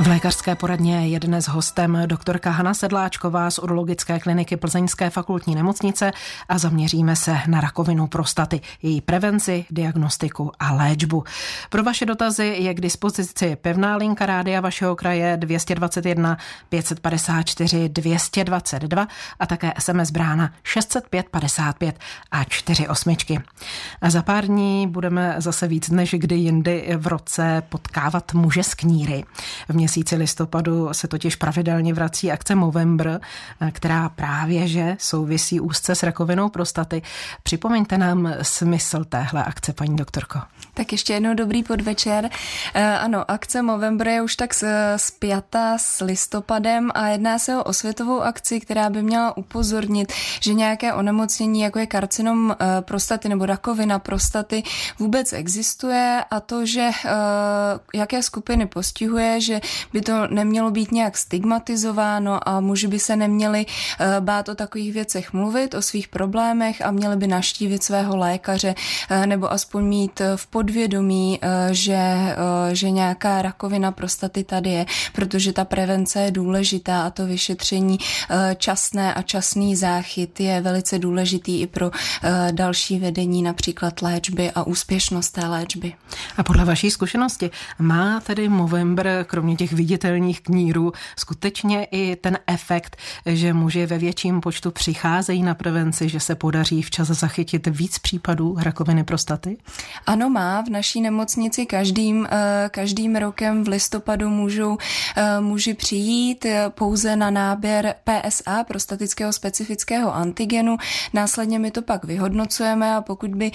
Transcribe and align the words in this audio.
V 0.00 0.06
lékařské 0.08 0.54
poradně 0.54 1.08
je 1.08 1.20
dnes 1.20 1.48
hostem 1.48 2.02
doktorka 2.06 2.50
Hana 2.50 2.74
Sedláčková 2.74 3.50
z 3.50 3.58
urologické 3.58 4.18
kliniky 4.18 4.56
Plzeňské 4.56 5.10
fakultní 5.10 5.54
nemocnice 5.54 6.12
a 6.48 6.58
zaměříme 6.58 7.16
se 7.16 7.38
na 7.46 7.60
rakovinu 7.60 8.06
prostaty, 8.06 8.60
její 8.82 9.00
prevenci, 9.00 9.64
diagnostiku 9.70 10.52
a 10.58 10.72
léčbu. 10.72 11.24
Pro 11.70 11.82
vaše 11.82 12.06
dotazy 12.06 12.56
je 12.58 12.74
k 12.74 12.80
dispozici 12.80 13.56
pevná 13.56 13.96
linka 13.96 14.26
rádia 14.26 14.60
vašeho 14.60 14.96
kraje 14.96 15.36
221 15.36 16.38
554 16.68 17.88
222 17.88 19.08
a 19.38 19.46
také 19.46 19.72
SMS 19.78 20.10
brána 20.10 20.52
605 20.62 21.28
55 21.28 21.98
a 22.30 22.44
4 22.44 22.88
osmičky. 22.88 23.40
A 24.00 24.10
za 24.10 24.22
pár 24.22 24.46
dní 24.46 24.86
budeme 24.88 25.34
zase 25.38 25.68
víc 25.68 25.88
než 25.88 26.14
kdy 26.18 26.34
jindy 26.34 26.88
v 26.96 27.06
roce 27.06 27.62
potkávat 27.68 28.34
muže 28.34 28.62
z 28.62 28.74
kníry. 28.74 29.24
V 29.68 29.85
měsíci 29.86 30.16
listopadu 30.16 30.88
se 30.92 31.08
totiž 31.08 31.36
pravidelně 31.36 31.94
vrací 31.94 32.32
akce 32.32 32.54
Movember, 32.54 33.20
která 33.72 34.08
právě 34.08 34.68
že 34.68 34.96
souvisí 34.98 35.60
úzce 35.60 35.94
s 35.94 36.02
rakovinou 36.02 36.48
prostaty. 36.48 37.02
Připomeňte 37.42 37.98
nám 37.98 38.34
smysl 38.42 39.04
téhle 39.04 39.44
akce, 39.44 39.72
paní 39.72 39.96
doktorko. 39.96 40.38
Tak 40.76 40.92
ještě 40.92 41.12
jednou 41.12 41.34
dobrý 41.34 41.62
podvečer. 41.62 42.30
E, 42.74 42.98
ano, 42.98 43.30
akce 43.30 43.62
Movember 43.62 44.08
je 44.08 44.22
už 44.22 44.36
tak 44.36 44.54
spjata 44.96 45.78
s 45.78 46.04
listopadem 46.04 46.90
a 46.94 47.08
jedná 47.08 47.38
se 47.38 47.56
o 47.56 47.62
osvětovou 47.62 48.20
akci, 48.20 48.60
která 48.60 48.90
by 48.90 49.02
měla 49.02 49.36
upozornit, 49.36 50.12
že 50.40 50.54
nějaké 50.54 50.92
onemocnění, 50.92 51.60
jako 51.60 51.78
je 51.78 51.86
karcinom 51.86 52.50
e, 52.50 52.82
prostaty 52.82 53.28
nebo 53.28 53.46
rakovina 53.46 53.98
prostaty, 53.98 54.62
vůbec 54.98 55.32
existuje 55.32 56.24
a 56.30 56.40
to, 56.40 56.66
že 56.66 56.80
e, 56.80 56.92
jaké 57.94 58.22
skupiny 58.22 58.66
postihuje, 58.66 59.40
že 59.40 59.60
by 59.92 60.00
to 60.00 60.26
nemělo 60.26 60.70
být 60.70 60.92
nějak 60.92 61.16
stigmatizováno 61.16 62.48
a 62.48 62.60
muži 62.60 62.86
by 62.86 62.98
se 62.98 63.16
neměli 63.16 63.66
eh, 63.66 64.20
bát 64.20 64.48
o 64.48 64.54
takových 64.54 64.92
věcech 64.92 65.32
mluvit, 65.32 65.74
o 65.74 65.82
svých 65.82 66.08
problémech 66.08 66.82
a 66.84 66.90
měli 66.90 67.16
by 67.16 67.26
naštívit 67.26 67.82
svého 67.82 68.16
lékaře 68.16 68.74
eh, 69.10 69.26
nebo 69.26 69.52
aspoň 69.52 69.84
mít 69.84 70.20
eh, 70.20 70.36
v 70.36 70.46
podvědomí, 70.66 71.40
že, 71.70 72.36
že 72.72 72.90
nějaká 72.90 73.42
rakovina 73.42 73.92
prostaty 73.92 74.44
tady 74.44 74.70
je, 74.70 74.86
protože 75.12 75.52
ta 75.52 75.64
prevence 75.64 76.20
je 76.20 76.30
důležitá 76.30 77.06
a 77.06 77.10
to 77.10 77.26
vyšetření 77.26 77.98
časné 78.56 79.14
a 79.14 79.22
časný 79.22 79.76
záchyt 79.76 80.40
je 80.40 80.60
velice 80.60 80.98
důležitý 80.98 81.60
i 81.60 81.66
pro 81.66 81.90
další 82.50 82.98
vedení 82.98 83.42
například 83.42 84.02
léčby 84.02 84.50
a 84.50 84.62
úspěšnost 84.62 85.30
té 85.30 85.46
léčby. 85.46 85.94
A 86.36 86.42
podle 86.42 86.64
vaší 86.64 86.90
zkušenosti 86.90 87.50
má 87.78 88.20
tedy 88.20 88.48
Movember 88.48 89.24
kromě 89.28 89.56
těch 89.56 89.72
viditelných 89.72 90.40
knírů 90.40 90.92
skutečně 91.18 91.84
i 91.84 92.16
ten 92.16 92.38
efekt, 92.46 92.96
že 93.26 93.52
muži 93.52 93.86
ve 93.86 93.98
větším 93.98 94.40
počtu 94.40 94.70
přicházejí 94.70 95.42
na 95.42 95.54
prevenci, 95.54 96.08
že 96.08 96.20
se 96.20 96.34
podaří 96.34 96.82
včas 96.82 97.08
zachytit 97.08 97.66
víc 97.66 97.98
případů 97.98 98.56
rakoviny 98.58 99.04
prostaty? 99.04 99.56
Ano, 100.06 100.30
má. 100.30 100.55
V 100.62 100.70
naší 100.70 101.00
nemocnici 101.00 101.66
každým, 101.66 102.28
eh, 102.30 102.68
každým 102.70 103.16
rokem 103.16 103.64
v 103.64 103.68
listopadu 103.68 104.30
můžou 104.30 104.78
eh, 105.16 105.40
muži 105.40 105.74
přijít 105.74 106.44
eh, 106.44 106.70
pouze 106.70 107.16
na 107.16 107.30
náběr 107.30 107.94
PSA, 108.04 108.64
prostatického 108.64 109.32
specifického 109.32 110.14
antigenu. 110.14 110.76
Následně 111.12 111.58
my 111.58 111.70
to 111.70 111.82
pak 111.82 112.04
vyhodnocujeme 112.04 112.94
a 112.94 113.00
pokud 113.00 113.34
by 113.34 113.50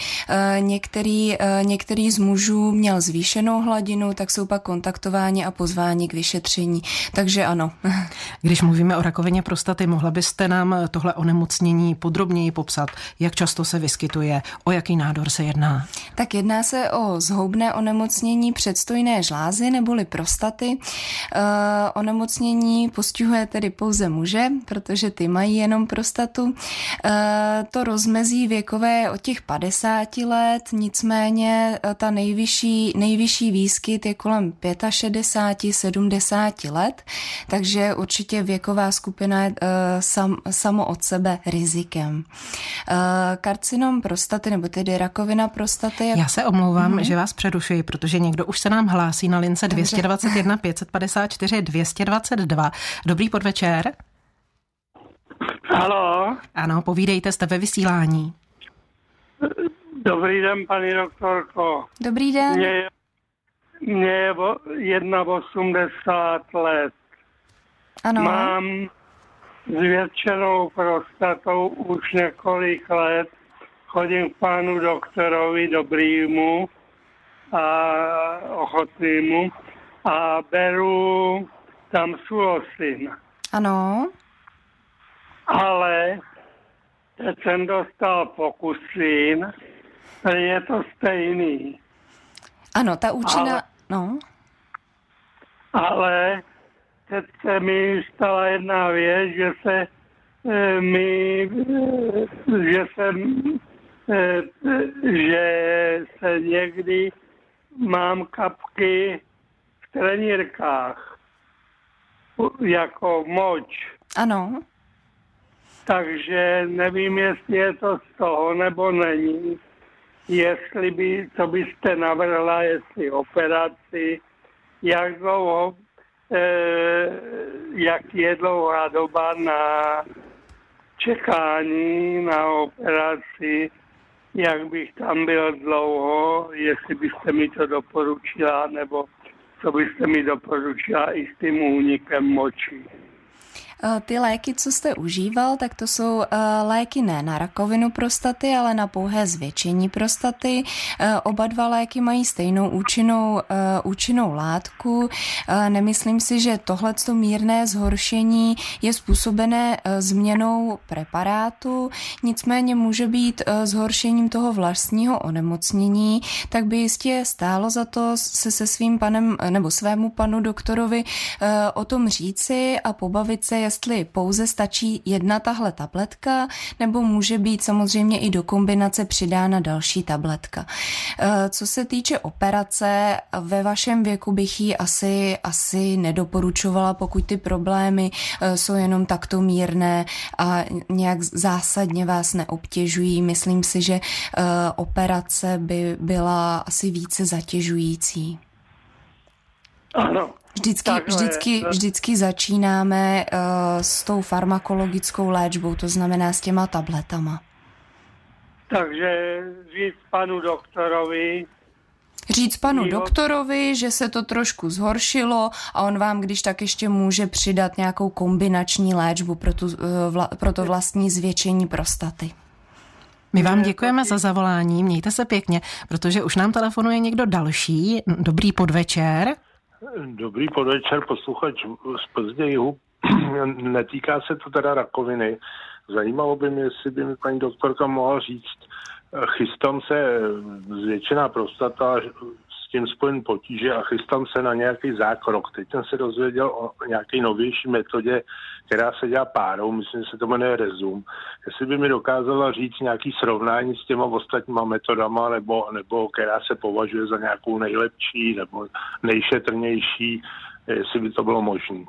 některý, 0.59 1.37
některý 1.63 2.11
z 2.11 2.17
mužů 2.17 2.71
měl 2.71 3.01
zvýšenou 3.01 3.61
hladinu, 3.61 4.13
tak 4.13 4.31
jsou 4.31 4.45
pak 4.45 4.61
kontaktováni 4.61 5.45
a 5.45 5.51
pozváni 5.51 6.07
k 6.07 6.13
vyšetření. 6.13 6.81
Takže 7.13 7.45
ano. 7.45 7.71
Když 8.41 8.61
mluvíme 8.61 8.97
o 8.97 9.01
rakovině 9.01 9.41
prostaty, 9.41 9.87
mohla 9.87 10.11
byste 10.11 10.47
nám 10.47 10.75
tohle 10.91 11.13
onemocnění 11.13 11.95
podrobněji 11.95 12.51
popsat? 12.51 12.89
Jak 13.19 13.35
často 13.35 13.65
se 13.65 13.79
vyskytuje? 13.79 14.41
O 14.63 14.71
jaký 14.71 14.95
nádor 14.95 15.29
se 15.29 15.43
jedná? 15.43 15.85
Tak 16.15 16.33
jedná 16.33 16.63
se 16.63 16.90
o 16.91 17.21
zhoubné 17.21 17.73
onemocnění 17.73 18.53
předstojné 18.53 19.23
žlázy 19.23 19.71
neboli 19.71 20.05
prostaty. 20.05 20.77
E, 21.35 21.39
onemocnění 21.91 22.89
postihuje 22.89 23.45
tedy 23.45 23.69
pouze 23.69 24.09
muže, 24.09 24.47
protože 24.65 25.11
ty 25.11 25.27
mají 25.27 25.55
jenom 25.55 25.87
prostatu. 25.87 26.53
E, 27.05 27.65
to 27.71 27.83
rozmezí 27.83 28.47
věkové 28.47 28.99
je 28.99 29.11
od 29.11 29.21
těch 29.21 29.41
50 29.41 30.17
let, 30.17 30.63
nicméně 30.71 31.79
ta 31.95 32.11
nejvyšší, 32.11 32.93
nejvyšší 32.95 33.51
výskyt 33.51 34.05
je 34.05 34.13
kolem 34.13 34.53
65, 34.89 35.73
70 35.73 36.63
let, 36.63 37.01
takže 37.47 37.95
určitě 37.95 38.43
věková 38.43 38.91
skupina 38.91 39.43
je 39.43 39.55
sam, 39.99 40.37
samo 40.49 40.85
od 40.85 41.03
sebe 41.03 41.39
rizikem. 41.45 42.23
Karcinom 43.41 44.01
prostaty, 44.01 44.49
nebo 44.49 44.67
tedy 44.67 44.97
rakovina 44.97 45.47
prostaty. 45.47 46.13
Já 46.17 46.27
se 46.27 46.45
omlouvám, 46.45 46.80
mm-hmm. 46.89 47.03
že 47.03 47.15
vás 47.15 47.33
přerušuji, 47.33 47.83
protože 47.83 48.19
někdo 48.19 48.45
už 48.45 48.59
se 48.59 48.69
nám 48.69 48.87
hlásí 48.87 49.29
na 49.29 49.39
lince 49.39 49.67
221 49.67 50.57
554 50.57 51.61
222. 51.61 52.71
Dobrý 53.05 53.29
podvečer. 53.29 53.93
Halo. 55.63 56.37
Ano, 56.55 56.81
povídejte, 56.81 57.31
jste 57.31 57.45
ve 57.45 57.57
vysílání. 57.57 58.33
Dobrý 60.05 60.41
den, 60.41 60.65
paní 60.67 60.93
doktorko. 60.93 61.85
Dobrý 62.01 62.33
den. 62.33 62.57
Mě 62.57 62.87
mě 63.81 64.33
je 64.77 64.99
81 65.25 66.61
let. 66.61 66.93
Ano. 68.03 68.21
Mám 68.21 68.89
zvětšenou 69.65 70.69
prostatou 70.69 71.67
už 71.67 72.13
několik 72.13 72.89
let. 72.89 73.27
Chodím 73.91 74.29
k 74.29 74.37
pánu 74.39 74.79
doktorovi 74.79 75.67
dobrýmu 75.67 76.69
a 77.51 77.65
ochotnému 78.55 79.51
a 80.05 80.39
beru 80.51 81.49
tam 81.91 82.15
suosin. 82.27 83.11
Ano. 83.51 84.11
Ale 85.47 86.19
teď 87.17 87.43
jsem 87.43 87.67
dostal 87.67 88.25
pokusín, 88.25 89.53
je 90.35 90.61
to 90.61 90.83
stejný. 90.95 91.79
Ano, 92.75 92.97
ta 92.97 93.11
účinná, 93.11 93.51
ale, 93.51 93.63
no. 93.89 94.19
Ale 95.73 96.41
teď 97.09 97.25
se 97.41 97.59
mi 97.59 98.03
stala 98.15 98.45
jedna 98.45 98.87
věc, 98.87 99.35
že 99.35 99.51
se 99.61 99.87
e, 100.49 100.81
mi, 100.81 101.43
e, 101.43 102.71
že 102.71 102.85
se, 102.95 103.09
e, 103.09 103.70
že 105.03 106.05
se 106.19 106.39
někdy 106.39 107.11
mám 107.77 108.25
kapky 108.25 109.21
v 109.81 109.91
trenírkách 109.91 111.19
jako 112.59 113.23
moč. 113.27 113.97
Ano. 114.17 114.61
Takže 115.85 116.63
nevím, 116.67 117.17
jestli 117.17 117.57
je 117.57 117.73
to 117.73 117.97
z 117.97 118.17
toho 118.17 118.53
nebo 118.53 118.91
není 118.91 119.59
jestli 120.31 120.91
by, 120.91 121.29
co 121.35 121.47
byste 121.47 121.95
navrhla, 121.95 122.63
jestli 122.63 123.11
operaci, 123.11 124.19
jak 124.81 125.19
dlouho, 125.19 125.75
eh, 126.33 127.19
jak 127.75 128.13
je 128.13 128.35
dlouhá 128.35 128.87
doba 128.87 129.33
na 129.33 129.61
čekání 130.97 132.25
na 132.25 132.45
operaci, 132.45 133.71
jak 134.33 134.67
bych 134.67 134.93
tam 134.93 135.25
byl 135.25 135.51
dlouho, 135.51 136.49
jestli 136.53 136.95
byste 136.95 137.31
mi 137.31 137.49
to 137.49 137.65
doporučila, 137.67 138.67
nebo 138.67 139.05
co 139.61 139.71
byste 139.71 140.07
mi 140.07 140.23
doporučila 140.23 141.17
i 141.17 141.27
s 141.27 141.39
tím 141.39 141.61
únikem 141.61 142.23
moči. 142.23 142.85
Eh, 143.83 144.01
ty 144.05 144.19
léky, 144.19 144.53
co 144.53 144.71
jste 144.71 144.95
užíval, 144.95 145.57
tak 145.57 145.75
to 145.75 145.87
jsou 145.87 146.21
eh, 146.21 146.37
léky 146.61 147.01
ne 147.01 147.23
na 147.23 147.37
rakovinu 147.37 147.89
prostaty, 147.89 148.55
ale 148.55 148.73
na 148.73 148.87
pouhé 148.87 149.27
zvětšení 149.27 149.89
prostaty. 149.89 150.63
Eh, 150.99 151.21
oba 151.21 151.47
dva 151.47 151.67
léky 151.67 152.01
mají 152.01 152.25
stejnou 152.25 152.69
účinnou, 152.69 153.41
účinnou 153.83 154.33
látku. 154.33 155.09
Nemyslím 155.69 156.19
si, 156.19 156.39
že 156.39 156.57
tohleto 156.57 157.13
mírné 157.15 157.67
zhoršení 157.67 158.55
je 158.81 158.93
způsobené 158.93 159.77
změnou 159.99 160.79
preparátu, 160.87 161.89
nicméně 162.23 162.75
může 162.75 163.07
být 163.07 163.41
zhoršením 163.63 164.29
toho 164.29 164.53
vlastního 164.53 165.19
onemocnění, 165.19 166.21
tak 166.49 166.65
by 166.65 166.77
jistě 166.77 167.23
stálo 167.25 167.69
za 167.69 167.85
to 167.85 168.11
se 168.15 168.51
se 168.51 168.67
svým 168.67 168.99
panem 168.99 169.37
nebo 169.49 169.71
svému 169.71 170.09
panu 170.09 170.39
doktorovi 170.39 171.03
o 171.73 171.85
tom 171.85 172.09
říci 172.09 172.79
a 172.83 172.93
pobavit 172.93 173.45
se, 173.45 173.59
jestli 173.71 174.05
pouze 174.05 174.47
stačí 174.47 175.01
jedna 175.05 175.39
tahle 175.39 175.71
tabletka, 175.71 176.47
nebo 176.79 177.01
může 177.01 177.37
být 177.37 177.63
samozřejmě 177.63 178.19
i 178.19 178.29
do 178.29 178.43
kombinace 178.43 179.05
přidána 179.05 179.59
další 179.59 180.03
tabletka. 180.03 180.65
Eh, 181.19 181.49
co 181.49 181.67
se 181.67 181.85
týče 181.85 182.19
operace, 182.19 183.17
ve 183.41 183.63
vašem 183.63 184.03
věku 184.03 184.31
bych 184.31 184.61
ji 184.61 184.77
asi, 184.77 185.37
asi 185.43 185.97
nedoporučovala, 185.97 186.93
pokud 186.93 187.25
ty 187.25 187.37
problémy 187.37 188.11
eh, 188.41 188.57
jsou 188.57 188.73
jenom 188.73 189.05
takto 189.05 189.41
mírné 189.41 190.05
a 190.37 190.65
nějak 190.89 191.23
zásadně 191.23 192.05
vás 192.05 192.33
neobtěžují. 192.33 193.21
Myslím 193.21 193.63
si, 193.63 193.81
že 193.81 193.99
operace 194.75 195.57
by 195.57 195.97
byla 195.99 196.57
asi 196.57 196.91
více 196.91 197.25
zatěžující. 197.25 198.39
Ano. 199.93 200.33
Vždycky, 200.55 200.91
vždycky, 201.07 201.63
vždycky 201.69 202.17
začínáme 202.17 203.25
uh, 203.33 203.39
s 203.81 204.03
tou 204.03 204.21
farmakologickou 204.21 205.29
léčbou, 205.29 205.75
to 205.75 205.87
znamená 205.87 206.33
s 206.33 206.41
těma 206.41 206.67
tabletama. 206.67 207.41
Takže 208.67 209.39
říct 209.75 209.97
panu 210.09 210.41
doktorovi, 210.41 211.45
Říct 212.29 212.57
panu 212.57 212.89
doktorovi, 212.89 213.75
že 213.75 213.91
se 213.91 214.09
to 214.09 214.23
trošku 214.23 214.69
zhoršilo 214.69 215.49
a 215.73 215.81
on 215.81 215.97
vám 215.97 216.21
když 216.21 216.41
tak 216.41 216.61
ještě 216.61 216.89
může 216.89 217.27
přidat 217.27 217.77
nějakou 217.77 218.09
kombinační 218.09 218.93
léčbu 218.93 219.35
pro, 219.35 219.53
tu, 219.53 219.67
eh, 219.67 220.11
vla, 220.11 220.27
pro 220.27 220.53
to 220.53 220.65
vlastní 220.65 221.09
zvětšení 221.09 221.67
prostaty. 221.67 222.31
My 223.33 223.43
vám 223.43 223.61
děkujeme 223.61 224.05
za 224.05 224.17
zavolání, 224.17 224.83
mějte 224.83 225.11
se 225.11 225.25
pěkně, 225.25 225.61
protože 225.87 226.23
už 226.23 226.35
nám 226.35 226.51
telefonuje 226.51 226.99
někdo 226.99 227.25
další. 227.25 228.01
Dobrý 228.07 228.51
podvečer. 228.51 229.35
Dobrý 230.05 230.47
podvečer, 230.55 231.05
posluchač 231.07 231.65
z 232.03 232.13
Plzně 232.13 232.45
jihu. 232.45 232.77
Netýká 233.45 234.21
se 234.21 234.35
to 234.35 234.49
teda 234.49 234.73
rakoviny. 234.73 235.37
Zajímalo 235.89 236.35
by 236.35 236.49
mě, 236.49 236.63
jestli 236.63 236.91
by 236.91 237.03
mi 237.03 237.15
paní 237.15 237.39
doktorka 237.39 237.87
mohla 237.87 238.19
říct, 238.19 238.59
chystám 239.37 239.81
se 239.81 240.19
zvětšená 240.81 241.29
prostata, 241.29 241.99
tím 242.71 242.87
spojen 242.87 243.23
potíže 243.25 243.73
a 243.73 243.81
chystám 243.81 244.25
se 244.25 244.41
na 244.41 244.53
nějaký 244.53 244.91
zákrok. 244.91 245.51
Teď 245.55 245.71
jsem 245.71 245.83
se 245.83 245.97
dozvěděl 245.97 246.47
o 246.47 246.71
nějaké 246.87 247.21
novější 247.21 247.69
metodě, 247.69 248.23
která 248.65 248.91
se 248.91 249.07
dělá 249.07 249.25
párou, 249.25 249.71
myslím, 249.71 250.03
že 250.03 250.09
se 250.11 250.17
to 250.17 250.27
jmenuje 250.27 250.55
Rezum. 250.55 251.03
Jestli 251.47 251.65
by 251.65 251.77
mi 251.77 251.89
dokázala 251.89 252.51
říct 252.51 252.79
nějaký 252.79 253.11
srovnání 253.11 253.75
s 253.75 253.85
těma 253.85 254.05
ostatníma 254.05 254.63
metodama, 254.63 255.29
nebo, 255.29 255.71
nebo 255.71 256.09
která 256.09 256.39
se 256.47 256.55
považuje 256.55 257.07
za 257.07 257.17
nějakou 257.17 257.57
nejlepší 257.57 258.35
nebo 258.35 258.67
nejšetrnější, 259.03 260.21
jestli 260.67 260.99
by 260.99 261.09
to 261.11 261.23
bylo 261.23 261.41
možné. 261.41 261.85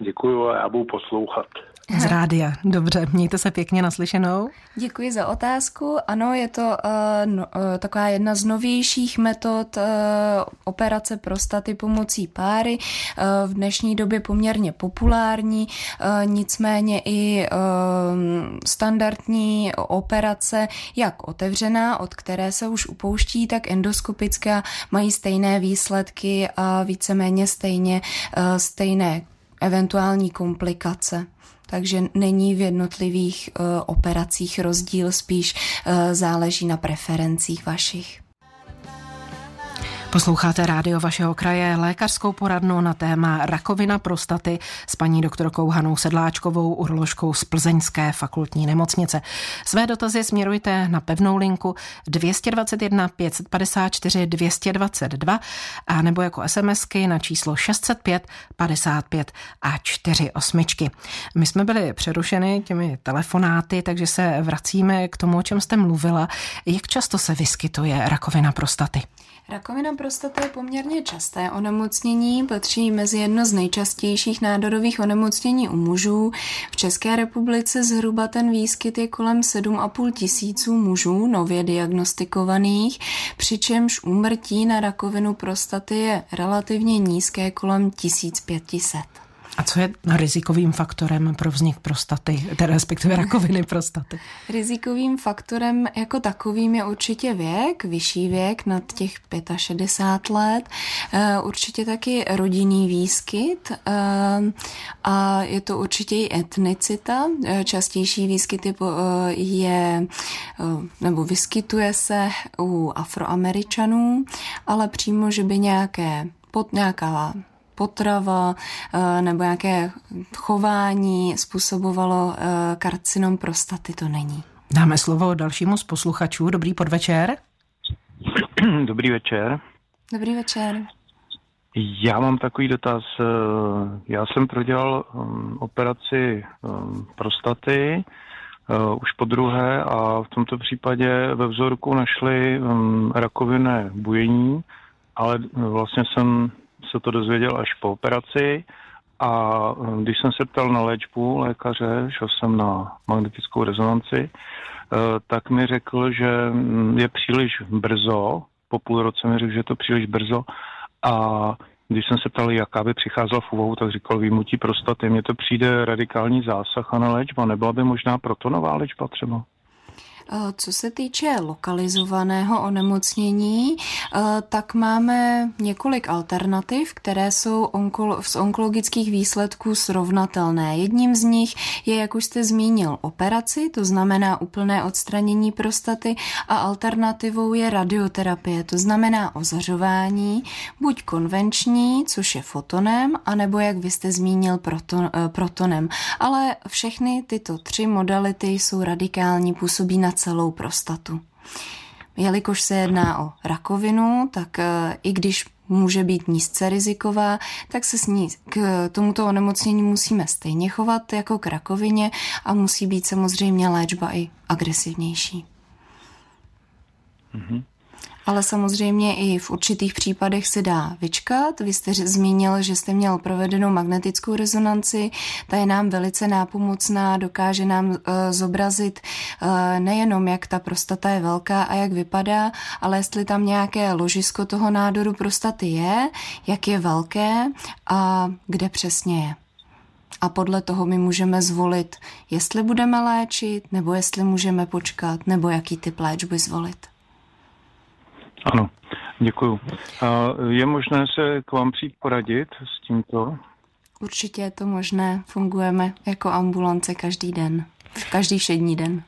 Děkuji 0.00 0.48
a 0.48 0.56
já 0.56 0.68
budu 0.68 0.84
poslouchat. 0.84 1.46
Z 1.96 2.04
rádia. 2.04 2.52
Dobře, 2.64 3.06
mějte 3.12 3.38
se 3.38 3.50
pěkně 3.50 3.82
naslyšenou. 3.82 4.48
Děkuji 4.76 5.12
za 5.12 5.26
otázku. 5.26 5.98
Ano, 6.06 6.34
je 6.34 6.48
to 6.48 6.62
uh, 6.62 6.76
no, 7.24 7.46
uh, 7.56 7.62
taková 7.78 8.08
jedna 8.08 8.34
z 8.34 8.44
novějších 8.44 9.18
metod 9.18 9.76
uh, 9.76 9.82
operace 10.64 11.16
prostaty 11.16 11.74
pomocí 11.74 12.26
páry. 12.26 12.78
Uh, 12.78 13.50
v 13.50 13.54
dnešní 13.54 13.96
době 13.96 14.20
poměrně 14.20 14.72
populární, 14.72 15.66
uh, 15.66 16.30
nicméně 16.30 17.02
i 17.04 17.48
uh, 17.52 17.58
standardní 18.66 19.72
operace, 19.76 20.68
jak 20.96 21.28
otevřená, 21.28 22.00
od 22.00 22.14
které 22.14 22.52
se 22.52 22.68
už 22.68 22.86
upouští, 22.86 23.46
tak 23.46 23.70
endoskopická, 23.70 24.62
mají 24.90 25.12
stejné 25.12 25.60
výsledky 25.60 26.48
a 26.56 26.82
víceméně 26.82 27.46
stejně 27.46 28.00
uh, 28.36 28.56
stejné 28.56 29.22
eventuální 29.60 30.30
komplikace 30.30 31.26
takže 31.70 32.02
není 32.14 32.54
v 32.54 32.60
jednotlivých 32.60 33.50
uh, 33.60 33.66
operacích 33.86 34.58
rozdíl, 34.58 35.12
spíš 35.12 35.54
uh, 35.54 35.92
záleží 36.12 36.66
na 36.66 36.76
preferencích 36.76 37.66
vašich. 37.66 38.27
Posloucháte 40.12 40.66
rádio 40.66 41.00
vašeho 41.00 41.34
kraje, 41.34 41.76
lékařskou 41.76 42.32
poradnu 42.32 42.80
na 42.80 42.94
téma 42.94 43.46
rakovina 43.46 43.98
prostaty 43.98 44.58
s 44.86 44.96
paní 44.96 45.20
doktorkou 45.20 45.68
Hanou 45.68 45.96
Sedláčkovou, 45.96 46.74
uroložkou 46.74 47.34
z 47.34 47.44
Plzeňské 47.44 48.12
fakultní 48.12 48.66
nemocnice. 48.66 49.22
Své 49.64 49.86
dotazy 49.86 50.24
směrujte 50.24 50.88
na 50.88 51.00
pevnou 51.00 51.36
linku 51.36 51.74
221 52.06 53.08
554 53.08 54.26
222 54.26 55.40
a 55.86 56.02
nebo 56.02 56.22
jako 56.22 56.42
SMSky 56.46 57.06
na 57.06 57.18
číslo 57.18 57.56
605 57.56 58.26
55 58.56 59.32
a 59.62 59.78
4 59.82 60.32
osmičky. 60.32 60.90
My 61.34 61.46
jsme 61.46 61.64
byli 61.64 61.92
přerušeni 61.92 62.62
těmi 62.62 62.98
telefonáty, 63.02 63.82
takže 63.82 64.06
se 64.06 64.38
vracíme 64.42 65.08
k 65.08 65.16
tomu, 65.16 65.38
o 65.38 65.42
čem 65.42 65.60
jste 65.60 65.76
mluvila. 65.76 66.28
Jak 66.66 66.86
často 66.86 67.18
se 67.18 67.34
vyskytuje 67.34 68.08
rakovina 68.08 68.52
prostaty? 68.52 69.02
Rakovina 69.50 69.94
prostaty 69.94 70.40
je 70.44 70.48
poměrně 70.48 71.02
časté 71.02 71.50
onemocnění, 71.50 72.46
patří 72.46 72.90
mezi 72.90 73.18
jedno 73.18 73.46
z 73.46 73.52
nejčastějších 73.52 74.42
nádorových 74.42 75.00
onemocnění 75.00 75.68
u 75.68 75.76
mužů. 75.76 76.32
V 76.70 76.76
České 76.76 77.16
republice 77.16 77.84
zhruba 77.84 78.28
ten 78.28 78.50
výskyt 78.50 78.98
je 78.98 79.08
kolem 79.08 79.40
7,5 79.40 80.12
tisíců 80.12 80.74
mužů 80.74 81.26
nově 81.26 81.64
diagnostikovaných, 81.64 82.98
přičemž 83.36 84.02
úmrtí 84.02 84.66
na 84.66 84.80
rakovinu 84.80 85.34
prostaty 85.34 85.98
je 85.98 86.24
relativně 86.32 86.98
nízké 86.98 87.50
kolem 87.50 87.90
1500. 87.90 89.27
A 89.58 89.62
co 89.62 89.80
je 89.80 89.90
rizikovým 90.06 90.72
faktorem 90.72 91.34
pro 91.34 91.50
vznik 91.50 91.78
prostaty, 91.78 92.46
tedy 92.56 92.72
respektive 92.72 93.16
rakoviny 93.16 93.62
prostaty? 93.62 94.18
Rizikovým 94.48 95.18
faktorem 95.18 95.86
jako 95.96 96.20
takovým 96.20 96.74
je 96.74 96.84
určitě 96.84 97.34
věk, 97.34 97.84
vyšší 97.84 98.28
věk 98.28 98.66
nad 98.66 98.92
těch 98.92 99.14
65 99.56 100.34
let, 100.34 100.68
eh, 101.12 101.40
určitě 101.40 101.84
taky 101.84 102.24
rodinný 102.30 102.88
výskyt 102.88 103.72
eh, 103.72 104.52
a 105.04 105.42
je 105.42 105.60
to 105.60 105.78
určitě 105.78 106.16
i 106.16 106.38
etnicita. 106.40 107.26
Eh, 107.44 107.64
častější 107.64 108.26
výskyt 108.26 108.66
je, 109.28 110.06
nebo 111.00 111.24
vyskytuje 111.24 111.94
se 111.94 112.28
u 112.58 112.92
afroameričanů, 112.96 114.24
ale 114.66 114.88
přímo, 114.88 115.30
že 115.30 115.44
by 115.44 115.58
nějaké 115.58 116.26
pod 116.50 116.72
nějaká 116.72 117.34
potrava 117.78 118.54
eh, 118.94 119.22
nebo 119.22 119.42
nějaké 119.42 119.90
chování 120.36 121.38
způsobovalo 121.38 122.34
eh, 122.38 122.76
karcinom 122.76 123.38
prostaty, 123.38 123.92
to 123.92 124.08
není. 124.08 124.42
Dáme 124.74 124.98
slovo 124.98 125.34
dalšímu 125.34 125.76
z 125.76 125.84
posluchačů. 125.84 126.50
Dobrý 126.50 126.74
podvečer. 126.74 127.36
Dobrý 128.84 129.10
večer. 129.10 129.60
Dobrý 130.12 130.34
večer. 130.34 130.82
Já 132.02 132.20
mám 132.20 132.38
takový 132.38 132.68
dotaz. 132.68 133.02
Eh, 133.20 133.24
já 134.08 134.26
jsem 134.26 134.46
prodělal 134.46 135.04
operaci 135.58 136.44
prostaty 137.14 138.04
už 139.00 139.12
po 139.12 139.24
druhé 139.24 139.82
a 139.82 140.22
v 140.22 140.28
tomto 140.28 140.58
případě 140.58 141.34
ve 141.34 141.48
vzorku 141.48 141.94
našli 141.94 142.60
rakovinné 143.14 143.90
bujení, 143.94 144.60
ale 145.16 145.38
vlastně 145.52 146.04
jsem 146.12 146.50
se 146.90 147.00
to 147.00 147.10
dozvěděl 147.10 147.56
až 147.58 147.74
po 147.74 147.92
operaci 147.92 148.64
a 149.20 149.62
eh, 149.82 150.02
když 150.02 150.18
jsem 150.18 150.32
se 150.32 150.44
ptal 150.44 150.68
na 150.68 150.80
léčbu 150.82 151.38
lékaře, 151.38 152.08
šel 152.08 152.28
jsem 152.28 152.56
na 152.56 152.92
magnetickou 153.06 153.64
rezonanci, 153.64 154.30
eh, 154.30 154.96
tak 155.26 155.50
mi 155.50 155.66
řekl, 155.66 156.12
že 156.12 156.50
mm, 156.50 156.98
je 156.98 157.08
příliš 157.08 157.52
brzo, 157.68 158.42
po 158.68 158.78
půl 158.78 159.02
roce 159.02 159.28
mi 159.28 159.38
řekl, 159.38 159.52
že 159.52 159.58
je 159.58 159.64
to 159.64 159.76
příliš 159.76 160.06
brzo 160.06 160.44
a 161.02 161.54
když 161.88 162.06
jsem 162.06 162.18
se 162.18 162.28
ptal, 162.28 162.50
jaká 162.50 162.84
by 162.84 162.94
přicházela 162.94 163.40
v 163.40 163.52
úvahu, 163.52 163.76
tak 163.76 163.92
říkal 163.92 164.18
výmutí 164.18 164.56
prostaty. 164.56 165.10
Mně 165.10 165.22
to 165.22 165.34
přijde 165.34 165.84
radikální 165.84 166.42
zásah 166.42 166.94
a 166.94 166.98
na 166.98 167.12
léčba. 167.12 167.46
Nebyla 167.46 167.72
by 167.72 167.84
možná 167.84 168.18
protonová 168.18 168.76
léčba 168.76 169.08
třeba? 169.08 169.42
Eh, 170.32 170.52
co 170.56 170.72
se 170.72 170.90
týče 170.90 171.36
lokalizovaného 171.40 172.62
onemocnění, 172.62 173.76
eh, 173.76 174.20
tak 174.48 174.74
máme 174.74 175.50
několik 175.58 176.08
alternativ, 176.08 176.94
které 176.94 177.30
jsou 177.30 177.70
z 178.20 178.36
onkologických 178.36 179.10
výsledků 179.10 179.74
srovnatelné. 179.74 180.78
Jedním 180.78 181.14
z 181.14 181.22
nich 181.22 181.54
je, 181.86 181.96
jak 181.96 182.14
už 182.14 182.24
jste 182.24 182.44
zmínil, 182.44 182.98
operaci, 183.00 183.70
to 183.70 183.84
znamená 183.84 184.40
úplné 184.40 184.84
odstranění 184.84 185.52
prostaty 185.52 186.16
a 186.48 186.56
alternativou 186.56 187.54
je 187.54 187.70
radioterapie, 187.70 188.64
to 188.64 188.78
znamená 188.78 189.36
ozařování, 189.36 190.42
buď 190.80 191.02
konvenční, 191.02 192.04
což 192.06 192.34
je 192.34 192.42
fotonem, 192.42 193.16
anebo, 193.26 193.58
jak 193.58 193.76
vy 193.76 193.90
jste 193.90 194.12
zmínil, 194.12 194.58
proton, 194.58 195.10
eh, 195.14 195.28
protonem. 195.28 195.88
Ale 196.20 196.56
všechny 196.66 197.24
tyto 197.26 197.58
tři 197.58 197.86
modality 197.86 198.46
jsou 198.46 198.82
radikální, 198.82 199.54
působí 199.54 199.98
na 199.98 200.17
celou 200.18 200.50
prostatu. 200.50 201.20
Jelikož 202.16 202.62
se 202.62 202.74
jedná 202.74 203.18
o 203.18 203.32
rakovinu, 203.44 204.28
tak 204.32 204.58
e, 204.58 204.98
i 205.02 205.12
když 205.12 205.44
může 205.68 206.04
být 206.04 206.28
nízce 206.28 206.68
riziková, 206.68 207.38
tak 207.68 207.84
se 207.84 207.98
s 207.98 208.06
ní 208.06 208.28
k 208.48 208.88
tomuto 208.88 209.26
onemocnění 209.26 209.82
musíme 209.82 210.26
stejně 210.26 210.68
chovat 210.68 211.12
jako 211.12 211.38
k 211.38 211.46
rakovině 211.46 212.10
a 212.44 212.54
musí 212.54 212.86
být 212.86 213.06
samozřejmě 213.06 213.68
léčba 213.68 214.16
i 214.16 214.30
agresivnější. 214.48 215.46
Mm-hmm 217.34 217.62
ale 218.28 218.42
samozřejmě 218.42 219.16
i 219.16 219.38
v 219.38 219.50
určitých 219.50 219.94
případech 219.94 220.46
se 220.46 220.62
dá 220.62 220.96
vyčkat. 221.00 221.60
Vy 221.60 221.72
jste 221.72 221.94
zmínil, 221.94 222.62
že 222.62 222.76
jste 222.76 222.94
měl 222.94 223.18
provedenou 223.18 223.70
magnetickou 223.70 224.36
rezonanci, 224.36 225.10
ta 225.46 225.56
je 225.56 225.66
nám 225.66 225.88
velice 225.88 226.28
nápomocná, 226.28 227.16
dokáže 227.16 227.64
nám 227.64 227.88
uh, 227.90 227.96
zobrazit 228.30 229.00
uh, 229.42 229.48
nejenom, 229.80 230.28
jak 230.28 230.46
ta 230.46 230.58
prostata 230.58 231.10
je 231.10 231.20
velká 231.20 231.62
a 231.62 231.74
jak 231.74 231.92
vypadá, 231.92 232.52
ale 232.80 232.96
jestli 232.96 233.24
tam 233.24 233.46
nějaké 233.46 233.92
ložisko 233.92 234.46
toho 234.46 234.70
nádoru 234.70 235.12
prostaty 235.12 235.66
je, 235.66 236.10
jak 236.46 236.68
je 236.68 236.78
velké 236.78 237.46
a 237.86 238.30
kde 238.46 238.68
přesně 238.68 239.24
je. 239.24 239.34
A 240.20 240.28
podle 240.28 240.62
toho 240.62 240.86
my 240.86 240.98
můžeme 240.98 241.42
zvolit, 241.42 241.96
jestli 242.30 242.62
budeme 242.62 243.00
léčit, 243.00 243.64
nebo 243.72 243.94
jestli 243.94 244.24
můžeme 244.24 244.66
počkat, 244.66 245.26
nebo 245.26 245.48
jaký 245.48 245.76
typ 245.76 246.00
léčby 246.00 246.38
zvolit. 246.38 246.87
Ano, 248.52 248.70
děkuju. 249.18 249.60
Je 250.48 250.66
možné 250.66 251.04
se 251.14 251.42
k 251.46 251.52
vám 251.52 251.72
přijít 251.72 251.94
poradit 252.00 252.48
s 252.54 252.86
tímto? 252.86 253.36
Určitě 254.00 254.42
je 254.42 254.50
to 254.50 254.66
možné. 254.66 255.22
Fungujeme 255.26 255.92
jako 256.06 256.30
ambulance 256.30 256.94
každý 256.94 257.32
den. 257.32 257.64
Každý 258.10 258.38
všední 258.38 258.76
den. 258.76 259.02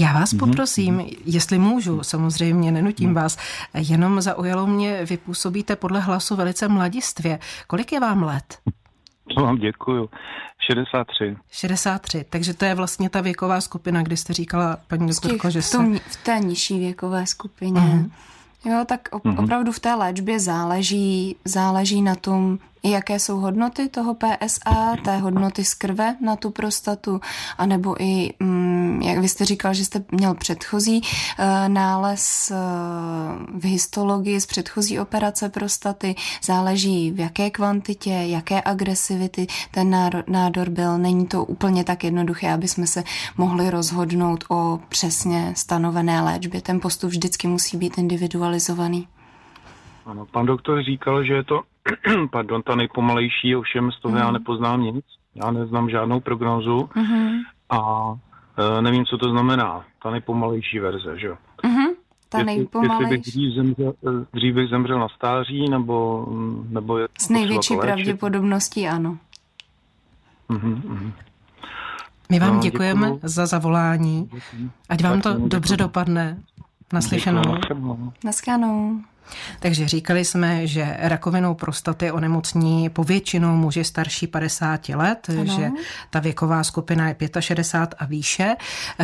Já 0.00 0.12
vás 0.12 0.32
mhm, 0.32 0.38
poprosím, 0.38 0.98
mm-hmm. 0.98 1.16
jestli 1.24 1.58
můžu, 1.58 2.02
samozřejmě 2.02 2.72
nenutím 2.72 3.08
mm. 3.08 3.14
vás, 3.14 3.38
jenom 3.74 4.20
zaujalo 4.20 4.66
mě, 4.66 5.04
vy 5.04 5.16
působíte 5.16 5.76
podle 5.76 6.00
hlasu 6.00 6.36
velice 6.36 6.68
mladistvě. 6.68 7.38
Kolik 7.66 7.92
je 7.92 8.00
vám 8.00 8.22
let? 8.22 8.58
To 9.36 9.42
vám 9.42 9.56
děkuju. 9.56 10.10
63. 10.72 11.36
63, 11.50 12.24
takže 12.30 12.54
to 12.54 12.64
je 12.64 12.74
vlastně 12.74 13.10
ta 13.10 13.20
věková 13.20 13.60
skupina, 13.60 14.02
kdy 14.02 14.16
jste 14.16 14.32
říkala, 14.32 14.76
paní 14.88 15.08
doktorko, 15.08 15.50
že 15.50 15.60
v, 15.60 15.70
tom, 15.70 15.98
se... 15.98 16.02
v 16.06 16.24
té 16.24 16.38
nižší 16.38 16.78
věkové 16.78 17.26
skupině. 17.26 17.80
Mm. 17.80 18.10
Jo, 18.64 18.84
tak 18.86 19.08
op- 19.12 19.38
opravdu 19.44 19.72
v 19.72 19.80
té 19.80 19.94
léčbě 19.94 20.40
záleží, 20.40 21.36
záleží 21.44 22.02
na 22.02 22.14
tom, 22.14 22.58
jaké 22.82 23.18
jsou 23.18 23.40
hodnoty 23.40 23.88
toho 23.88 24.14
PSA, 24.14 24.96
té 25.04 25.16
hodnoty 25.16 25.64
z 25.64 25.74
krve 25.74 26.16
na 26.20 26.36
tu 26.36 26.50
prostatu, 26.50 27.20
anebo 27.58 28.02
i, 28.02 28.34
mm, 28.40 29.02
jak 29.02 29.18
vy 29.18 29.28
jste 29.28 29.44
říkal, 29.44 29.74
že 29.74 29.84
jste 29.84 30.04
měl 30.12 30.34
předchozí 30.34 31.00
uh, 31.00 31.44
nález 31.68 32.52
uh, 32.52 33.60
v 33.60 33.64
histologii 33.64 34.40
z 34.40 34.46
předchozí 34.46 35.00
operace 35.00 35.48
prostaty, 35.48 36.14
záleží 36.42 37.10
v 37.10 37.20
jaké 37.20 37.50
kvantitě, 37.50 38.10
jaké 38.10 38.62
agresivity 38.64 39.46
ten 39.70 40.10
nádor 40.28 40.70
byl. 40.70 40.98
Není 40.98 41.26
to 41.26 41.44
úplně 41.44 41.84
tak 41.84 42.04
jednoduché, 42.04 42.52
aby 42.52 42.68
jsme 42.68 42.86
se 42.86 43.04
mohli 43.36 43.70
rozhodnout 43.70 44.44
o 44.48 44.80
přesně 44.88 45.52
stanovené 45.56 46.20
léčbě. 46.22 46.60
Ten 46.60 46.80
postup 46.80 47.10
vždycky 47.10 47.48
musí 47.48 47.76
být 47.76 47.98
individualizovaný. 47.98 49.08
Ano, 50.06 50.26
pan 50.26 50.46
doktor 50.46 50.82
říkal, 50.82 51.24
že 51.24 51.34
je 51.34 51.44
to 51.44 51.60
pardon, 52.30 52.62
ta 52.62 52.74
nejpomalejší, 52.74 53.56
ovšem 53.56 53.92
z 53.92 54.00
toho 54.00 54.12
mm. 54.12 54.18
já 54.18 54.24
mhm. 54.24 54.34
nepoznám 54.34 54.82
nic. 54.82 55.04
Já 55.34 55.50
neznám 55.50 55.90
žádnou 55.90 56.20
prognózu 56.20 56.78
mm-hmm. 56.78 57.40
a 57.70 57.80
e, 58.78 58.82
nevím, 58.82 59.04
co 59.04 59.18
to 59.18 59.30
znamená, 59.30 59.84
ta 60.02 60.10
nejpomalejší 60.10 60.78
verze, 60.78 61.18
že 61.18 61.26
jo? 61.26 61.36
Mm-hmm. 61.62 61.94
Ta 62.28 62.38
jestli, 62.38 62.56
nejpomalejší. 62.56 63.02
Jestli 63.02 63.16
bych 63.16 63.26
dřív, 63.26 63.54
zemřel, 63.54 63.92
e, 64.08 64.26
dřív 64.32 64.54
bych 64.54 64.68
zemřel 64.68 64.98
na 64.98 65.08
stáří, 65.08 65.68
nebo, 65.68 66.26
nebo 66.68 66.98
je 66.98 67.08
S 67.18 67.28
největší 67.28 67.76
pravděpodobností 67.76 68.88
ano. 68.88 69.18
Mm-hmm. 70.50 71.12
My 72.30 72.38
vám 72.38 72.54
no, 72.54 72.60
děkujeme 72.60 73.06
děkuju. 73.06 73.20
za 73.22 73.46
zavolání. 73.46 74.30
Ať 74.88 75.02
vám 75.02 75.20
to 75.20 75.34
dobře 75.34 75.76
dopadne. 75.76 76.42
Naslyšenou. 76.92 77.42
Naschledanou. 78.24 79.00
Takže 79.60 79.88
říkali 79.88 80.24
jsme, 80.24 80.66
že 80.66 80.96
rakovinou 80.98 81.54
prostaty 81.54 82.10
onemocní 82.10 82.90
povětšinou 82.90 83.56
muži 83.56 83.84
starší 83.84 84.26
50 84.26 84.88
let, 84.88 85.26
ano. 85.30 85.44
že 85.44 85.70
ta 86.10 86.20
věková 86.20 86.64
skupina 86.64 87.08
je 87.08 87.16
65 87.40 87.96
a 87.98 88.04
výše. 88.04 88.56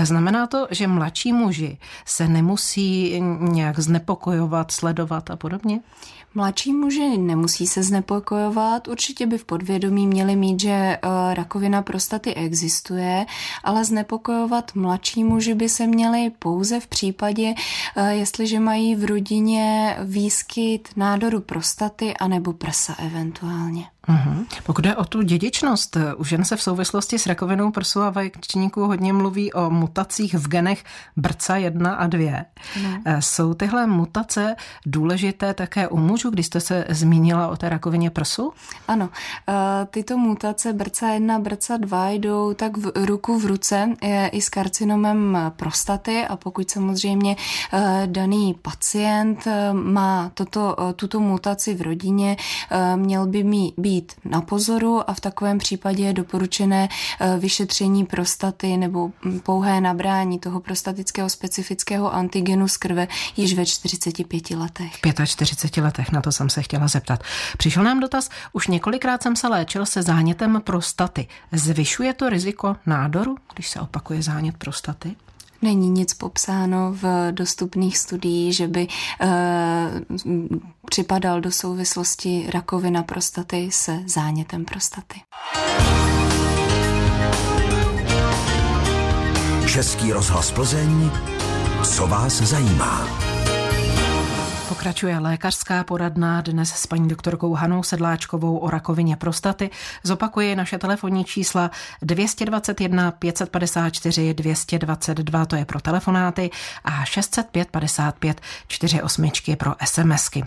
Znamená 0.03 0.47
to, 0.47 0.67
že 0.71 0.87
mladší 0.87 1.33
muži 1.33 1.79
se 2.05 2.29
nemusí 2.29 3.21
nějak 3.39 3.79
znepokojovat, 3.79 4.71
sledovat 4.71 5.31
a 5.31 5.37
podobně? 5.37 5.81
Mladší 6.37 6.73
muži 6.73 7.19
nemusí 7.19 7.67
se 7.67 7.83
znepokojovat, 7.83 8.89
určitě 8.89 9.27
by 9.27 9.39
v 9.39 9.45
podvědomí 9.45 10.07
měli 10.07 10.37
mít, 10.37 10.61
že 10.61 10.71
eh, 10.71 10.99
rakovina 11.35 11.83
prostaty 11.83 12.35
existuje, 12.35 13.27
ale 13.65 13.85
znepokojovat 13.85 14.75
mladší 14.75 15.25
muži 15.25 15.55
by 15.55 15.69
se 15.69 15.87
měli 15.87 16.31
pouze 16.39 16.81
v 16.81 16.87
případě, 16.87 17.55
eh, 17.97 18.15
jestliže 18.15 18.61
mají 18.61 18.97
v 18.97 19.05
rodině 19.05 19.97
výskyt 20.05 20.89
nádoru 20.97 21.41
prostaty 21.41 22.15
anebo 22.17 22.53
prsa 22.53 22.97
eventuálně. 23.07 23.85
Uhum. 24.09 24.47
Pokud 24.63 24.83
jde 24.83 24.97
o 24.97 25.05
tu 25.05 25.23
dědičnost, 25.23 25.97
u 26.17 26.25
žen 26.25 26.45
se 26.45 26.57
v 26.57 26.63
souvislosti 26.63 27.19
s 27.19 27.27
rakovinou 27.27 27.71
prsu 27.71 28.03
a 28.03 28.11
vaječníků 28.11 28.87
hodně 28.87 29.13
mluví 29.13 29.53
o 29.53 29.71
mutacích 29.71 30.35
v 30.35 30.49
genech 30.49 30.85
BRCA 31.17 31.57
1 31.57 31.95
a 31.95 32.07
2. 32.07 32.33
No. 32.83 32.91
Jsou 33.21 33.55
tyhle 33.55 33.87
mutace 33.87 34.57
důležité 34.87 35.55
také 35.55 35.89
u 35.89 35.97
mužů, 35.97 36.31
když 36.31 36.47
jste 36.47 36.61
se 36.61 36.85
zmínila 36.89 37.49
o 37.49 37.57
té 37.57 37.69
rakovině 37.69 38.11
prsu? 38.11 38.53
Ano, 38.89 39.09
eh, 39.49 39.53
tyto 39.91 40.19
mutace 40.19 40.73
BRCA 40.73 41.09
1 41.09 41.37
a 41.37 41.39
BRCA 41.39 41.77
2 41.77 42.11
jdou 42.11 42.55
tak 42.55 42.77
v 42.77 42.93
ruku 43.07 43.39
v 43.39 43.47
ruce 43.47 43.89
i 44.33 44.41
s 44.41 44.49
karcinomem 44.49 45.39
prostaty 45.57 46.27
a 46.27 46.37
pokud 46.37 46.71
samozřejmě 46.71 47.37
eh, 47.73 48.03
daný 48.07 48.55
pacient 48.63 49.49
má 49.73 50.31
toto, 50.35 50.77
tuto 50.97 51.21
mutaci 51.21 51.75
v 51.75 51.83
rodině, 51.83 52.37
měl 52.97 53.27
by 53.27 53.45
mít 53.45 53.75
být 53.77 53.96
na 54.25 54.41
pozoru 54.41 55.11
a 55.11 55.15
v 55.15 55.21
takovém 55.21 55.59
případě 55.59 56.05
je 56.05 56.13
doporučené 56.13 56.89
eh, 57.21 57.39
vyšetření 57.39 58.07
prostaty 58.07 58.77
nebo 58.77 59.11
hm, 59.25 59.41
pouhé 59.41 59.81
nabrání 59.81 60.39
toho 60.39 60.61
prostatického 60.61 61.29
specifického 61.29 62.15
antigenu 62.15 62.69
z 62.69 62.77
krve 62.77 63.09
již 63.37 63.55
ve 63.55 63.67
45 63.67 64.51
letech. 64.51 64.93
V 64.93 65.27
45 65.27 65.83
letech, 65.83 66.13
na 66.13 66.21
to 66.21 66.33
jsem 66.33 66.51
se 66.51 66.63
chtěla 66.63 66.89
zeptat. 66.89 67.23
Přišel 67.59 67.85
nám 67.85 68.01
dotaz, 68.01 68.29
už 68.53 68.67
několikrát 68.67 69.23
jsem 69.23 69.37
se 69.37 69.49
léčil 69.49 69.87
se 69.87 70.03
zánětem 70.03 70.61
prostaty. 70.65 71.29
Zvyšuje 71.53 72.15
to 72.15 72.29
riziko 72.29 72.77
nádoru, 72.87 73.37
když 73.55 73.69
se 73.69 73.81
opakuje 73.81 74.23
zánět 74.23 74.57
prostaty? 74.57 75.17
Není 75.63 75.91
nic 75.91 76.15
popsáno 76.15 76.93
v 76.93 77.33
dostupných 77.33 77.99
studiích, 77.99 78.57
že 78.57 78.69
by 78.69 78.87
e, 79.21 79.29
připadal 80.87 81.41
do 81.41 81.53
souvislosti 81.53 82.47
rakovina 82.55 83.03
prostaty 83.03 83.69
se 83.73 84.03
zánětem 84.07 84.65
prostaty. 84.65 85.21
Český 89.67 90.13
rozhlas 90.13 90.53
Plzeň, 90.53 91.11
co 91.85 92.07
vás 92.07 92.33
zajímá? 92.33 93.26
Pokračuje 94.69 95.19
lékařská 95.19 95.85
poradna 95.85 96.41
dnes 96.41 96.71
s 96.71 96.87
paní 96.87 97.09
doktorkou 97.09 97.55
Hanou 97.55 97.83
Sedláčkovou 97.83 98.59
o 98.59 98.71
rakovině 98.71 99.17
prostaty. 99.17 99.71
Zopakuje 100.03 100.57
naše 100.57 100.79
telefonní 100.79 101.25
čísla 101.25 101.71
221 102.03 103.11
554 103.11 104.35
222, 104.35 105.47
to 105.47 105.57
je 105.57 105.65
pro 105.65 105.81
telefonáty, 105.81 106.51
a 106.85 107.05
605 107.05 107.71
55 107.71 108.41
48 108.69 109.31
pro 109.59 109.75
SMSky. 109.85 110.45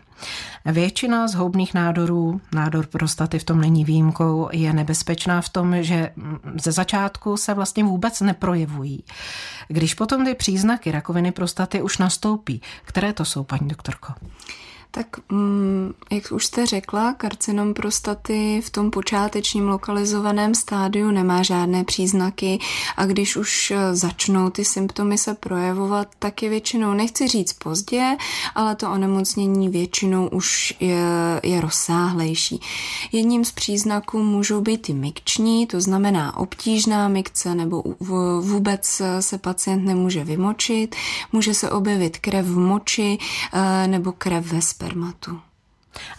Většina 0.66 1.28
zhoubných 1.28 1.74
nádorů, 1.74 2.42
nádor 2.54 2.88
prostaty 2.88 3.40
v 3.40 3.44
tom 3.44 3.62
není 3.62 3.86
výjimkou, 3.86 4.50
je 4.52 4.74
nebezpečná 4.74 5.42
v 5.42 5.50
tom, 5.50 5.84
že 5.84 6.12
ze 6.62 6.72
začátku 6.72 7.38
se 7.38 7.54
vlastně 7.54 7.84
vůbec 7.84 8.22
neprojevují. 8.22 9.04
Když 9.68 9.94
potom 9.94 10.26
ty 10.26 10.36
příznaky 10.36 10.92
rakoviny 10.92 11.32
prostaty 11.32 11.82
už 11.82 11.98
nastoupí, 11.98 12.62
které 12.84 13.14
to 13.14 13.26
jsou, 13.26 13.44
paní 13.44 13.68
doktorko? 13.68 14.14
Tak, 14.92 15.08
mm, 15.32 15.94
jak 16.12 16.32
už 16.32 16.46
jste 16.46 16.66
řekla, 16.66 17.14
karcinom 17.14 17.74
prostaty 17.74 18.62
v 18.66 18.70
tom 18.70 18.92
počátečním 18.92 19.68
lokalizovaném 19.68 20.56
stádiu 20.56 21.12
nemá 21.12 21.44
žádné 21.44 21.84
příznaky 21.84 22.60
a 22.98 23.06
když 23.06 23.36
už 23.36 23.72
eh, 23.72 23.96
začnou 23.96 24.50
ty 24.50 24.66
symptomy 24.66 25.18
se 25.18 25.34
projevovat, 25.34 26.08
tak 26.20 26.44
je 26.44 26.50
většinou, 26.50 26.94
nechci 26.94 27.28
říct 27.28 27.54
pozdě, 27.54 28.18
ale 28.56 28.76
to 28.76 28.92
onemocnění 28.92 29.70
většinou 29.70 30.28
už 30.28 30.74
je, 30.80 31.06
je 31.44 31.62
rozsáhlejší. 31.62 32.62
Jedním 33.12 33.46
z 33.46 33.52
příznaků 33.52 34.24
můžou 34.24 34.62
být 34.62 34.90
i 34.90 34.94
mikční, 34.94 35.68
to 35.68 35.82
znamená 35.82 36.38
obtížná 36.38 37.08
mikce 37.08 37.56
nebo 37.56 37.84
vůbec 38.42 39.02
se 39.20 39.38
pacient 39.38 39.86
nemůže 39.86 40.24
vymočit, 40.24 40.96
může 41.32 41.54
se 41.54 41.72
objevit 41.72 42.18
krev 42.18 42.46
v 42.46 42.58
moči 42.58 43.18
eh, 43.54 43.88
nebo 43.88 44.12
krev 44.12 44.46
ve 44.46 44.62
spermatu. 44.80 45.42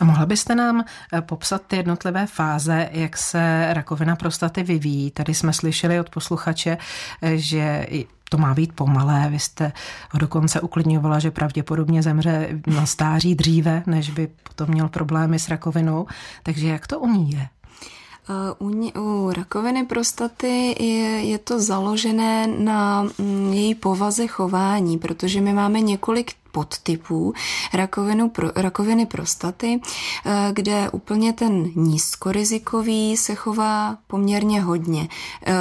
A 0.00 0.04
mohla 0.04 0.26
byste 0.26 0.54
nám 0.54 0.84
eh, 1.12 1.20
popsat 1.20 1.62
ty 1.66 1.76
jednotlivé 1.76 2.26
fáze, 2.26 2.88
jak 2.92 3.16
se 3.16 3.68
rakovina 3.72 4.16
prostaty 4.16 4.62
vyvíjí? 4.62 5.10
Tady 5.10 5.34
jsme 5.34 5.52
slyšeli 5.52 6.00
od 6.00 6.10
posluchače, 6.10 6.78
eh, 7.22 7.36
že 7.36 7.86
to 8.28 8.38
má 8.38 8.54
být 8.54 8.72
pomalé. 8.72 9.28
Vy 9.30 9.38
jste 9.38 9.72
ho 10.10 10.18
dokonce 10.18 10.60
uklidňovala, 10.60 11.18
že 11.18 11.30
pravděpodobně 11.30 12.02
zemře 12.02 12.48
na 12.66 12.86
stáří 12.86 13.34
dříve, 13.34 13.82
než 13.86 14.10
by 14.10 14.28
potom 14.42 14.68
měl 14.68 14.88
problémy 14.88 15.38
s 15.38 15.48
rakovinou. 15.48 16.06
Takže 16.42 16.68
jak 16.68 16.86
to 16.86 17.00
u 17.00 17.06
ní 17.06 17.30
je? 17.30 17.48
U, 18.58 18.90
u 19.00 19.32
rakoviny 19.32 19.84
prostaty 19.84 20.84
je, 20.84 21.24
je 21.24 21.38
to 21.38 21.60
založené 21.60 22.46
na 22.46 23.02
mm, 23.02 23.52
její 23.52 23.74
povaze 23.74 24.26
chování, 24.26 24.98
protože 24.98 25.40
my 25.40 25.52
máme 25.52 25.80
několik 25.80 26.32
podtypů 26.52 27.34
rakovinu, 27.74 28.28
pro, 28.28 28.50
rakoviny 28.56 29.06
prostaty, 29.06 29.80
eh, 30.26 30.30
kde 30.52 30.90
úplně 30.90 31.32
ten 31.32 31.70
nízkorizikový 31.74 33.16
se 33.16 33.34
chová 33.34 33.98
poměrně 34.06 34.60
hodně. 34.60 35.08
Eh, 35.46 35.52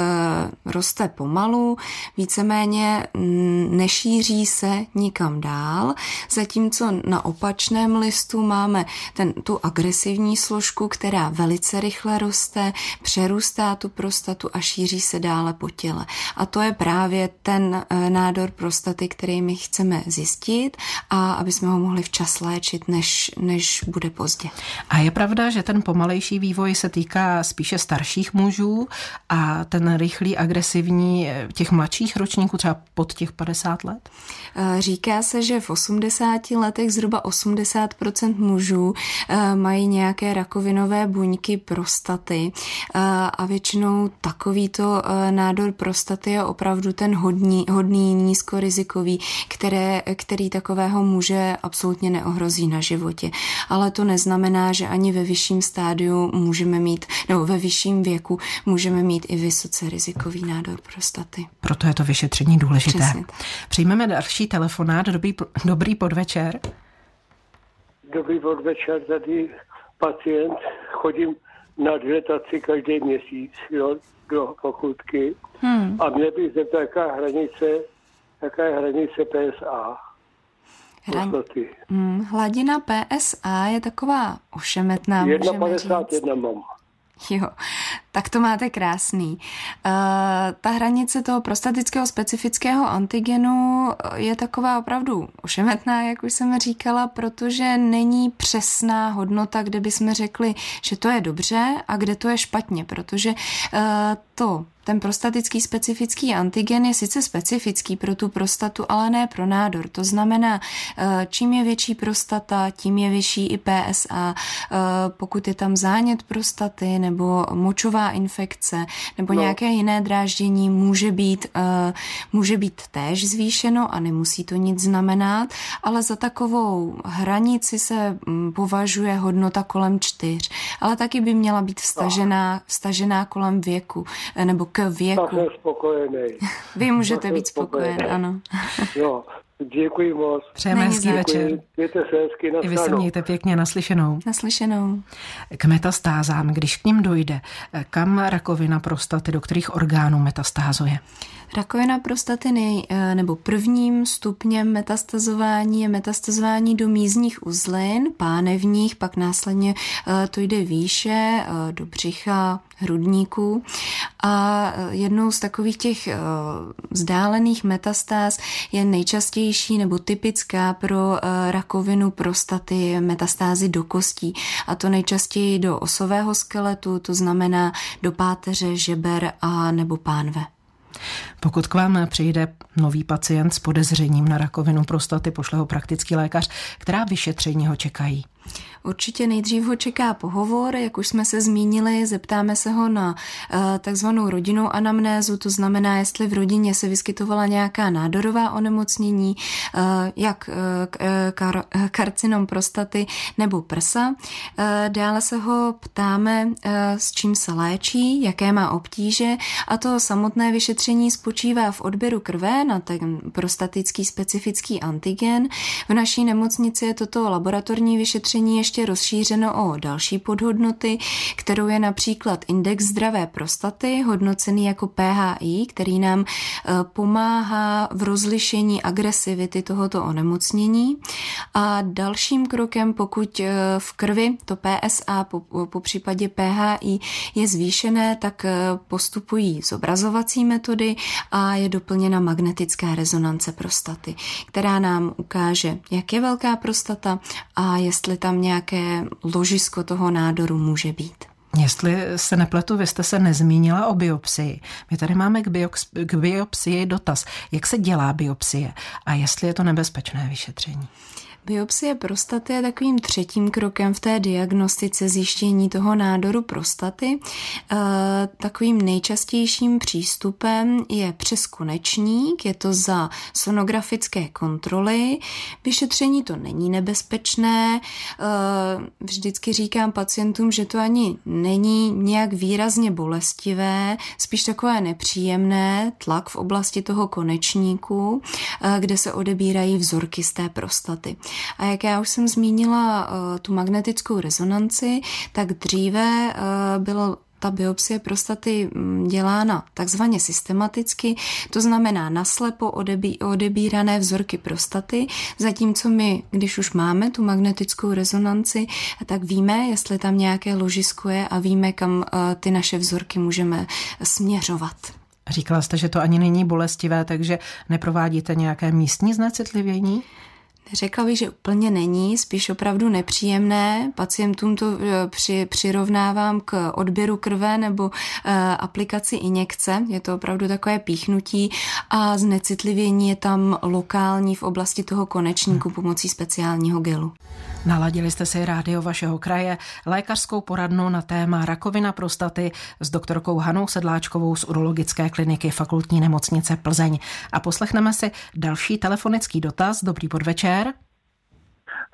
roste 0.64 1.08
pomalu, 1.08 1.76
víceméně 2.16 3.06
mm, 3.14 3.68
nešíří 3.76 4.46
se 4.46 4.86
nikam 4.94 5.40
dál, 5.40 5.94
zatímco 6.30 6.92
na 7.04 7.24
opačném 7.24 7.96
listu 7.96 8.42
máme 8.42 8.86
ten, 9.14 9.32
tu 9.32 9.60
agresivní 9.62 10.36
složku, 10.36 10.88
která 10.88 11.28
velice 11.28 11.80
rychle 11.80 12.18
roste, 12.18 12.72
přerůstá 13.02 13.74
tu 13.74 13.88
prostatu 13.88 14.50
a 14.52 14.60
šíří 14.60 15.00
se 15.00 15.18
dále 15.18 15.52
po 15.52 15.70
těle. 15.70 16.06
A 16.36 16.46
to 16.46 16.60
je 16.60 16.72
právě 16.72 17.28
ten 17.42 17.86
eh, 17.90 18.10
nádor 18.10 18.50
prostaty, 18.50 19.08
který 19.08 19.42
my 19.42 19.56
chceme 19.56 20.02
zjistit 20.06 20.76
a 21.10 21.32
aby 21.32 21.52
jsme 21.52 21.68
ho 21.68 21.78
mohli 21.78 22.02
včas 22.02 22.40
léčit, 22.40 22.88
než, 22.88 23.30
než 23.38 23.84
bude 23.86 24.10
pozdě. 24.10 24.48
A 24.90 24.98
je 24.98 25.10
pravda, 25.10 25.50
že 25.50 25.62
ten 25.62 25.82
pomalejší 25.82 26.38
vývoj 26.38 26.74
se 26.74 26.88
týká 26.88 27.42
spíše 27.42 27.78
starších 27.78 28.34
mužů 28.34 28.88
a 29.28 29.64
ten 29.64 29.96
rychlý, 29.96 30.36
agresivní 30.36 31.28
těch 31.54 31.72
mladších 31.72 32.16
ročníků, 32.16 32.56
třeba 32.56 32.76
pod 32.94 33.12
těch 33.12 33.32
50 33.32 33.84
let? 33.84 34.10
Eh, 34.56 34.82
říká 34.82 35.22
se, 35.22 35.42
že 35.42 35.60
v 35.60 35.70
80 35.70 36.50
letech 36.50 36.92
zhruba 36.92 37.24
80% 37.24 38.36
mužů 38.38 38.94
eh, 39.28 39.54
mají 39.54 39.86
nějaké 39.86 40.34
rakovinové 40.34 41.06
buňky 41.06 41.56
prostaty 41.56 42.52
eh, 42.54 43.00
a 43.38 43.46
většinou 43.46 44.10
takovýto 44.20 45.02
nádor 45.30 45.72
prostaty 45.72 46.30
je 46.30 46.44
opravdu 46.44 46.92
ten 46.92 47.14
hodný, 47.14 47.66
hodný 47.70 48.14
nízkorizikový, 48.14 49.20
které, 49.48 50.02
který 50.14 50.50
takového 50.70 51.02
muže 51.02 51.56
absolutně 51.62 52.10
neohrozí 52.10 52.68
na 52.68 52.80
životě. 52.80 53.30
Ale 53.68 53.90
to 53.90 54.04
neznamená, 54.04 54.72
že 54.72 54.86
ani 54.86 55.12
ve 55.12 55.22
vyšším 55.22 55.62
stádiu 55.62 56.30
můžeme 56.34 56.78
mít, 56.78 57.06
nebo 57.28 57.46
ve 57.46 57.56
vyšším 57.58 58.02
věku 58.02 58.38
můžeme 58.66 59.02
mít 59.02 59.26
i 59.28 59.36
vysoce 59.36 59.90
rizikový 59.90 60.46
nádor 60.46 60.80
prostaty. 60.80 61.46
Proto 61.60 61.86
je 61.86 61.94
to 61.94 62.04
vyšetření 62.04 62.58
důležité. 62.58 63.04
Přijmeme 63.68 64.06
další 64.06 64.46
telefonát. 64.46 65.06
Dobrý, 65.06 65.34
dobrý 65.64 65.94
podvečer. 65.94 66.60
Dobrý 68.12 68.40
podvečer, 68.40 69.00
tady 69.00 69.50
pacient. 69.98 70.58
Chodím 70.92 71.36
na 71.78 71.98
diletaci 71.98 72.60
každý 72.60 73.00
měsíc 73.00 73.52
jo, 73.70 73.96
do 74.28 74.54
fakultky. 74.60 75.34
Hmm. 75.60 75.96
A 76.00 76.08
mě 76.08 76.30
by 76.30 76.50
zeptat, 76.50 76.80
jaká 76.80 77.12
hranice, 77.12 77.66
jaká 78.42 78.64
je 78.64 78.76
hranice 78.76 79.24
PSA. 79.24 80.09
Hran... 81.10 81.32
Hmm, 81.88 82.24
hladina 82.24 82.80
PSA 82.80 83.66
je 83.66 83.80
taková 83.80 84.38
ošemetná. 84.50 85.26
1,51 85.26 86.40
mám. 86.40 86.62
Jo, 87.30 87.48
tak 88.12 88.28
to 88.28 88.40
máte 88.40 88.70
krásný. 88.70 89.32
Uh, 89.32 89.92
ta 90.60 90.70
hranice 90.70 91.22
toho 91.22 91.40
prostatického 91.40 92.06
specifického 92.06 92.88
antigenu 92.88 93.88
je 94.14 94.36
taková 94.36 94.78
opravdu 94.78 95.28
ošemetná, 95.42 96.02
jak 96.02 96.22
už 96.22 96.32
jsem 96.32 96.58
říkala, 96.58 97.06
protože 97.06 97.78
není 97.78 98.30
přesná 98.30 99.10
hodnota, 99.10 99.62
kde 99.62 99.80
bychom 99.80 100.12
řekli, 100.14 100.54
že 100.82 100.96
to 100.96 101.08
je 101.08 101.20
dobře 101.20 101.74
a 101.88 101.96
kde 101.96 102.16
to 102.16 102.28
je 102.28 102.38
špatně, 102.38 102.84
protože 102.84 103.30
uh, 103.30 103.80
to 104.34 104.64
ten 104.90 105.00
prostatický 105.00 105.60
specifický 105.60 106.34
antigen 106.34 106.84
je 106.84 106.94
sice 106.94 107.22
specifický 107.22 107.96
pro 107.96 108.14
tu 108.14 108.28
prostatu, 108.28 108.84
ale 108.88 109.10
ne 109.10 109.26
pro 109.26 109.46
nádor. 109.46 109.88
To 109.88 110.04
znamená, 110.04 110.60
eh, 110.98 111.26
čím 111.30 111.52
je 111.52 111.64
větší 111.64 111.94
prostata, 111.94 112.70
tím 112.70 112.98
je 112.98 113.10
vyšší 113.10 113.46
i 113.46 113.58
PSA. 113.58 114.34
Eh, 114.34 114.76
pokud 115.08 115.48
je 115.48 115.54
tam 115.54 115.76
zánět 115.76 116.22
prostaty 116.22 116.98
nebo 116.98 117.46
močová 117.54 118.10
infekce 118.10 118.86
nebo 119.18 119.34
no. 119.34 119.40
nějaké 119.40 119.66
jiné 119.66 120.00
dráždění, 120.00 120.70
může 120.70 121.12
být, 121.12 121.46
eh, 121.54 121.94
může 122.32 122.56
být 122.56 122.82
též 122.90 123.28
zvýšeno 123.28 123.94
a 123.94 124.00
nemusí 124.00 124.44
to 124.44 124.54
nic 124.54 124.82
znamenat, 124.82 125.54
ale 125.82 126.02
za 126.02 126.16
takovou 126.16 126.98
hranici 127.04 127.78
se 127.78 128.18
mm, 128.26 128.52
považuje 128.52 129.16
hodnota 129.16 129.62
kolem 129.62 130.00
čtyř, 130.00 130.50
ale 130.80 130.96
taky 130.96 131.20
by 131.20 131.34
měla 131.34 131.62
být 131.62 131.80
vstažená, 131.80 132.62
vstažená 132.66 133.24
kolem 133.24 133.60
věku 133.60 134.04
nebo 134.44 134.66
k 134.66 134.79
věku. 134.88 135.22
Tak 135.22 135.30
jsem 135.30 135.46
spokojený. 135.60 136.28
Vy 136.76 136.90
můžete 136.90 137.22
tak 137.22 137.32
být 137.32 137.46
spokojen, 137.46 137.94
spokojený. 137.94 138.14
ano. 138.14 138.40
jo, 138.96 139.24
děkuji 139.58 140.14
moc. 140.14 140.42
Přejeme 140.52 140.84
hezký 140.84 141.12
večer. 141.12 141.50
Mějte 141.76 142.04
se 142.10 142.16
hezky, 142.16 142.52
I 142.62 142.68
vy 142.68 142.76
se 142.76 142.96
mějte 142.96 143.22
pěkně 143.22 143.56
naslyšenou. 143.56 144.18
Naslyšenou. 144.26 145.02
K 145.56 145.64
metastázám, 145.64 146.48
když 146.48 146.76
k 146.76 146.84
ním 146.84 147.02
dojde, 147.02 147.40
kam 147.90 148.18
rakovina 148.18 148.80
prostaty, 148.80 149.32
do 149.32 149.40
kterých 149.40 149.74
orgánů 149.74 150.18
metastázuje? 150.18 150.98
Rakovina 151.56 151.98
prostaty 151.98 152.52
nej, 152.52 152.86
eh, 152.88 153.14
nebo 153.14 153.36
prvním 153.36 154.06
stupněm 154.06 154.72
metastazování 154.72 155.82
je 155.82 155.88
metastazování 155.88 156.76
do 156.76 156.88
mízních 156.88 157.46
uzlin, 157.46 158.08
pánevních, 158.16 158.96
pak 158.96 159.16
následně 159.16 159.74
eh, 160.06 160.28
to 160.28 160.40
jde 160.40 160.64
výše, 160.64 161.44
eh, 161.44 161.72
do 161.72 161.86
břicha, 161.86 162.60
hrudníku. 162.80 163.64
A 164.22 164.72
jednou 164.90 165.30
z 165.30 165.40
takových 165.40 165.78
těch 165.78 166.08
vzdálených 166.90 167.64
metastáz 167.64 168.38
je 168.72 168.84
nejčastější 168.84 169.78
nebo 169.78 169.98
typická 169.98 170.74
pro 170.74 171.18
rakovinu 171.50 172.10
prostaty 172.10 173.00
metastázy 173.00 173.68
do 173.68 173.84
kostí. 173.84 174.32
A 174.66 174.74
to 174.74 174.88
nejčastěji 174.88 175.58
do 175.58 175.78
osového 175.78 176.34
skeletu, 176.34 176.98
to 176.98 177.14
znamená 177.14 177.72
do 178.02 178.12
páteře, 178.12 178.76
žeber 178.76 179.32
a 179.40 179.72
nebo 179.72 179.96
pánve. 179.96 180.40
Pokud 181.40 181.66
k 181.66 181.74
vám 181.74 181.98
přijde 182.06 182.54
nový 182.76 183.04
pacient 183.04 183.54
s 183.54 183.58
podezřením 183.58 184.28
na 184.28 184.38
rakovinu 184.38 184.84
prostaty, 184.84 185.30
pošle 185.30 185.58
ho 185.58 185.66
praktický 185.66 186.16
lékař, 186.16 186.50
která 186.78 187.04
vyšetření 187.04 187.66
ho 187.66 187.76
čekají? 187.76 188.24
Určitě 188.82 189.26
nejdřív 189.26 189.64
ho 189.64 189.76
čeká 189.76 190.14
pohovor, 190.14 190.76
jak 190.76 190.98
už 190.98 191.08
jsme 191.08 191.24
se 191.24 191.40
zmínili, 191.40 192.06
zeptáme 192.06 192.56
se 192.56 192.70
ho 192.70 192.88
na 192.88 193.14
eh, 193.50 193.78
takzvanou 193.78 194.30
rodinnou 194.30 194.68
anamnézu, 194.68 195.36
to 195.36 195.50
znamená, 195.50 195.98
jestli 195.98 196.26
v 196.26 196.32
rodině 196.32 196.74
se 196.74 196.88
vyskytovala 196.88 197.46
nějaká 197.46 197.90
nádorová 197.90 198.50
onemocnění, 198.50 199.36
eh, 199.74 200.12
jak 200.16 200.50
eh, 200.52 201.32
kar, 201.32 201.64
karcinom 201.90 202.46
prostaty 202.46 203.06
nebo 203.38 203.62
prsa. 203.62 204.14
Dále 204.88 205.20
se 205.20 205.36
ho 205.36 205.74
ptáme, 205.80 206.48
s 206.96 207.12
čím 207.12 207.34
se 207.34 207.52
léčí, 207.52 208.22
jaké 208.22 208.52
má 208.52 208.70
obtíže 208.70 209.36
a 209.68 209.76
to 209.76 210.00
samotné 210.00 210.52
vyšetření 210.52 211.10
spočívá 211.10 211.72
v 211.72 211.80
odběru 211.80 212.20
krve 212.20 212.64
na 212.64 212.80
ten 212.80 213.18
prostatický 213.32 214.04
specifický 214.04 214.80
antigen. 214.80 215.48
V 215.88 215.94
naší 215.94 216.24
nemocnici 216.24 216.86
je 216.86 216.94
toto 216.94 217.30
laboratorní 217.30 217.98
vyšetření 217.98 218.58
ještě 218.58 218.69
ještě 218.70 218.86
rozšířeno 218.86 219.64
o 219.64 219.76
další 219.76 220.18
podhodnoty, 220.18 220.98
kterou 221.36 221.66
je 221.68 221.78
například 221.78 222.44
index 222.48 222.84
zdravé 222.84 223.26
prostaty, 223.26 224.02
hodnocený 224.02 224.64
jako 224.64 224.86
PHI, 224.86 225.66
který 225.68 225.98
nám 225.98 226.20
e, 226.20 226.24
pomáhá 226.84 227.88
v 227.92 228.02
rozlišení 228.02 228.82
agresivity 228.82 229.62
tohoto 229.62 230.04
onemocnění. 230.04 230.96
A 231.54 231.82
dalším 231.82 232.46
krokem, 232.46 232.94
pokud 232.94 233.40
e, 233.40 233.52
v 233.78 233.92
krvi 233.92 234.36
to 234.44 234.56
PSA, 234.56 235.24
po, 235.24 235.40
po 235.66 235.80
případě 235.80 236.28
PHI 236.28 236.98
je 237.34 237.48
zvýšené, 237.48 238.16
tak 238.16 238.44
e, 238.44 238.54
postupují 238.88 239.60
zobrazovací 239.62 240.44
metody 240.44 240.96
a 241.32 241.54
je 241.54 241.68
doplněna 241.68 242.20
magnetická 242.20 242.94
rezonance 242.94 243.52
prostaty, 243.52 244.14
která 244.46 244.78
nám 244.78 245.14
ukáže, 245.16 245.78
jak 245.90 246.12
je 246.12 246.20
velká 246.20 246.56
prostata 246.56 247.18
a 247.56 247.76
jestli 247.76 248.16
tam 248.16 248.40
nějak 248.40 248.59
nějaké 248.60 249.04
ložisko 249.34 249.84
toho 249.84 250.10
nádoru 250.10 250.58
může 250.58 250.92
být. 250.92 251.24
Jestli 251.58 251.96
se 252.16 252.36
nepletu, 252.36 252.76
vy 252.76 252.86
jste 252.86 253.02
se 253.02 253.18
nezmínila 253.18 253.86
o 253.86 253.94
biopsii. 253.94 254.60
My 254.90 254.96
tady 254.96 255.14
máme 255.14 255.42
k, 255.42 255.46
biops- 255.46 256.06
k 256.06 256.14
biopsii 256.14 256.86
dotaz. 256.86 257.24
Jak 257.52 257.66
se 257.66 257.78
dělá 257.78 258.12
biopsie 258.12 258.72
a 259.06 259.14
jestli 259.14 259.46
je 259.46 259.54
to 259.54 259.62
nebezpečné 259.62 260.26
vyšetření? 260.30 260.88
Biopsie 261.46 261.94
prostaty 261.94 262.52
je 262.52 262.62
takovým 262.62 262.98
třetím 262.98 263.50
krokem 263.50 263.94
v 263.94 264.00
té 264.00 264.20
diagnostice 264.20 265.08
zjištění 265.08 265.68
toho 265.68 265.94
nádoru 265.94 266.42
prostaty. 266.42 267.20
Eh, 267.72 267.76
takovým 268.36 268.80
nejčastějším 268.80 269.78
přístupem 269.78 270.84
je 270.88 271.12
přes 271.12 271.46
konečník, 271.46 272.44
je 272.44 272.54
to 272.54 272.72
za 272.72 273.10
sonografické 273.34 274.28
kontroly. 274.28 275.18
Vyšetření 275.64 276.22
to 276.22 276.36
není 276.36 276.70
nebezpečné. 276.70 277.80
Eh, 277.80 278.24
vždycky 279.00 279.52
říkám 279.52 279.92
pacientům, 279.92 280.52
že 280.52 280.64
to 280.64 280.78
ani 280.78 281.16
není 281.26 281.90
nějak 281.90 282.32
výrazně 282.32 282.90
bolestivé, 282.90 283.96
spíš 284.18 284.42
takové 284.42 284.80
nepříjemné, 284.80 285.92
tlak 286.04 286.28
v 286.28 286.36
oblasti 286.36 286.82
toho 286.82 287.08
konečníku, 287.08 288.22
eh, 288.62 288.76
kde 288.80 288.96
se 288.96 289.12
odebírají 289.12 289.76
vzorky 289.76 290.22
z 290.22 290.32
té 290.32 290.48
prostaty. 290.48 291.16
A 291.58 291.64
jak 291.64 291.84
já 291.84 292.00
už 292.00 292.08
jsem 292.08 292.28
zmínila 292.28 293.10
eh, 293.10 293.38
tu 293.38 293.54
magnetickou 293.54 294.20
rezonanci, 294.20 295.00
tak 295.32 295.52
dříve 295.52 296.34
eh, 296.34 296.78
bylo 296.78 297.16
ta 297.40 297.50
biopsie 297.50 297.98
prostaty 297.98 298.70
mm, 298.74 299.08
dělána 299.08 299.64
takzvaně 299.74 300.20
systematicky, 300.20 301.16
to 301.50 301.60
znamená 301.60 302.10
naslepo 302.10 302.70
odebí, 302.70 303.18
odebírané 303.18 303.98
vzorky 303.98 304.38
prostaty, 304.38 305.06
zatímco 305.38 305.88
my, 305.88 306.22
když 306.30 306.58
už 306.58 306.72
máme 306.72 307.10
tu 307.10 307.24
magnetickou 307.24 307.92
rezonanci, 307.92 308.66
tak 309.06 309.24
víme, 309.24 309.56
jestli 309.58 309.98
tam 309.98 310.18
nějaké 310.18 310.54
ložisko 310.54 311.08
je 311.08 311.28
a 311.28 311.38
víme, 311.38 311.72
kam 311.72 312.04
eh, 312.04 312.34
ty 312.34 312.50
naše 312.50 312.78
vzorky 312.78 313.18
můžeme 313.18 313.66
směřovat. 314.02 314.76
Říkala 315.30 315.62
jste, 315.62 315.76
že 315.76 315.88
to 315.88 316.00
ani 316.00 316.18
není 316.18 316.44
bolestivé, 316.44 317.04
takže 317.04 317.38
neprovádíte 317.68 318.34
nějaké 318.34 318.72
místní 318.72 319.14
znecitlivění? 319.14 320.02
Řekla 320.72 321.04
bych, 321.04 321.18
že 321.18 321.30
úplně 321.30 321.70
není, 321.70 322.18
spíš 322.18 322.50
opravdu 322.50 322.88
nepříjemné. 322.88 323.92
Pacientům 323.94 324.56
to 324.56 324.66
eh, 324.80 325.08
při, 325.08 325.46
přirovnávám 325.46 326.40
k 326.40 326.72
odběru 326.74 327.16
krve 327.16 327.58
nebo 327.58 327.84
uh, 327.84 327.90
aplikaci 328.58 329.16
injekce. 329.16 329.84
Je 329.88 330.00
to 330.00 330.14
opravdu 330.14 330.48
takové 330.48 330.78
píchnutí 330.78 331.50
a 331.90 332.18
znecitlivění 332.18 333.08
je 333.08 333.16
tam 333.16 333.58
lokální 333.62 334.34
v 334.34 334.42
oblasti 334.42 334.82
toho 334.82 335.06
konečníku 335.06 335.70
pomocí 335.70 336.08
speciálního 336.08 336.80
gelu. 336.80 337.12
Naladili 337.66 338.10
jste 338.10 338.26
si 338.26 338.44
rádio 338.44 338.82
vašeho 338.82 339.18
kraje, 339.18 339.58
lékařskou 339.86 340.40
poradnu 340.40 340.88
na 340.88 341.02
téma 341.02 341.44
rakovina 341.44 341.92
prostaty 341.92 342.52
s 342.80 342.90
doktorkou 342.90 343.38
Hanou 343.38 343.66
Sedláčkovou 343.66 344.36
z 344.36 344.44
urologické 344.44 345.10
kliniky 345.10 345.50
fakultní 345.50 346.00
nemocnice 346.00 346.56
Plzeň. 346.56 346.98
A 347.32 347.40
poslechneme 347.40 347.92
si 347.92 348.10
další 348.34 348.78
telefonický 348.78 349.40
dotaz. 349.40 349.84
Dobrý 349.84 350.08
podvečer. 350.08 350.66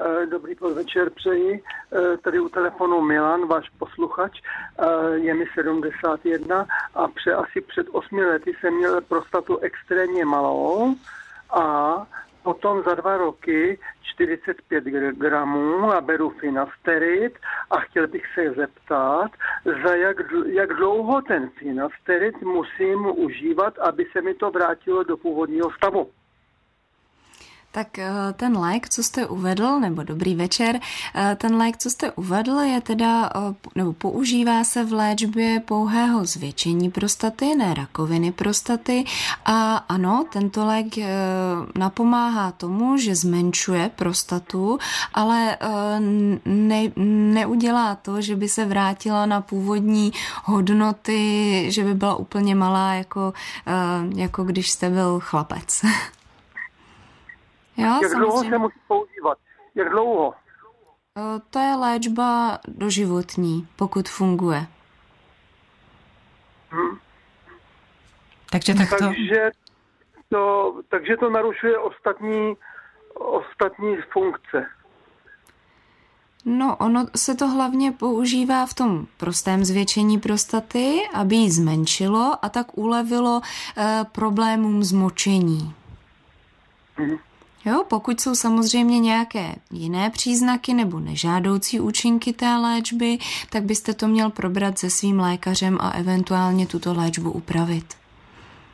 Eh, 0.00 0.26
dobrý 0.26 0.54
podvečer 0.54 1.10
přeji. 1.10 1.62
Eh, 1.92 2.16
tady 2.16 2.40
u 2.40 2.48
telefonu 2.48 3.00
Milan, 3.00 3.46
váš 3.46 3.68
posluchač. 3.78 4.32
Eh, 4.78 5.10
je 5.10 5.34
mi 5.34 5.44
71 5.54 6.66
a 6.94 7.08
pře, 7.08 7.34
asi 7.34 7.60
před 7.60 7.86
8 7.92 8.18
lety 8.18 8.52
jsem 8.60 8.74
měl 8.74 9.00
prostatu 9.00 9.58
extrémně 9.58 10.24
malou 10.24 10.94
a 11.50 12.06
potom 12.46 12.82
za 12.86 12.94
dva 12.94 13.16
roky 13.16 13.78
45 14.02 14.84
gramů 15.18 15.92
a 15.92 16.00
beru 16.00 16.30
finasterid 16.30 17.38
a 17.70 17.76
chtěl 17.80 18.06
bych 18.06 18.22
se 18.34 18.50
zeptat, 18.50 19.30
za 19.64 19.94
jak, 19.94 20.16
jak 20.46 20.70
dlouho 20.72 21.22
ten 21.22 21.50
finasterid 21.58 22.42
musím 22.42 23.18
užívat, 23.18 23.78
aby 23.78 24.06
se 24.12 24.22
mi 24.22 24.34
to 24.34 24.50
vrátilo 24.50 25.02
do 25.02 25.16
původního 25.16 25.70
stavu. 25.70 26.10
Tak 27.76 27.98
eh, 27.98 28.10
ten 28.36 28.58
lék, 28.58 28.88
co 28.88 29.02
jste 29.02 29.26
uvedl, 29.26 29.80
nebo 29.80 30.02
dobrý 30.02 30.34
večer, 30.34 30.80
eh, 31.14 31.36
ten 31.40 31.56
lék, 31.56 31.76
co 31.76 31.90
jste 31.90 32.12
uvedl, 32.12 32.58
je 32.60 32.80
teda, 32.80 33.30
eh, 33.34 33.54
nebo 33.74 33.92
používá 33.92 34.64
se 34.64 34.84
v 34.84 34.92
léčbě 34.92 35.60
pouhého 35.60 36.24
zvětšení 36.24 36.90
prostaty, 36.90 37.54
ne 37.54 37.74
rakoviny 37.74 38.32
prostaty. 38.32 39.04
A 39.44 39.76
ano, 39.76 40.24
tento 40.32 40.66
lék 40.66 40.86
napomáhá 41.78 42.52
tomu, 42.52 42.96
že 42.96 43.14
zmenšuje 43.14 43.90
prostatu, 43.96 44.78
ale 45.14 45.58
ne, 46.44 46.82
neudělá 47.32 47.94
to, 47.94 48.20
že 48.20 48.36
by 48.36 48.48
se 48.48 48.64
vrátila 48.64 49.26
na 49.26 49.40
původní 49.40 50.12
hodnoty, 50.44 51.66
že 51.68 51.84
by 51.84 51.94
byla 51.94 52.14
úplně 52.16 52.54
malá, 52.54 52.94
jako, 52.94 53.32
jako 54.14 54.44
když 54.44 54.70
jste 54.70 54.90
byl 54.90 55.20
chlapec. 55.20 55.84
Jo, 57.76 57.86
Jak 57.86 57.94
samozřejmě. 57.94 58.18
dlouho 58.18 58.44
se 58.44 58.58
musí 58.58 58.78
používat? 58.88 59.38
Jak 59.74 59.88
dlouho? 59.88 60.34
To 61.50 61.58
je 61.58 61.74
léčba 61.74 62.58
doživotní, 62.68 63.68
pokud 63.76 64.08
funguje. 64.08 64.66
Hmm. 66.70 66.98
Takže 68.50 68.74
tak 68.74 68.88
to... 68.88 68.96
Takže 69.06 69.50
to, 70.28 70.74
takže 70.88 71.16
to 71.16 71.30
narušuje 71.30 71.78
ostatní, 71.78 72.54
ostatní 73.14 73.96
funkce. 74.12 74.66
No, 76.44 76.76
ono 76.76 77.06
se 77.16 77.34
to 77.34 77.48
hlavně 77.48 77.92
používá 77.92 78.66
v 78.66 78.74
tom 78.74 79.06
prostém 79.16 79.64
zvětšení 79.64 80.18
prostaty, 80.18 81.02
aby 81.14 81.36
ji 81.36 81.50
zmenšilo 81.50 82.32
a 82.42 82.48
tak 82.48 82.78
ulevilo 82.78 83.40
e, 83.76 84.04
problémům 84.12 84.82
z 84.82 84.92
močení. 84.92 85.74
Hmm. 86.96 87.18
Jo, 87.66 87.84
pokud 87.88 88.20
jsou 88.20 88.34
samozřejmě 88.34 89.00
nějaké 89.00 89.54
jiné 89.70 90.10
příznaky 90.10 90.74
nebo 90.74 91.00
nežádoucí 91.00 91.80
účinky 91.80 92.32
té 92.32 92.56
léčby, 92.56 93.18
tak 93.50 93.62
byste 93.62 93.94
to 93.94 94.08
měl 94.08 94.30
probrat 94.30 94.78
se 94.78 94.90
svým 94.90 95.20
lékařem 95.20 95.78
a 95.80 95.90
eventuálně 95.90 96.66
tuto 96.66 96.94
léčbu 96.94 97.30
upravit. 97.30 97.84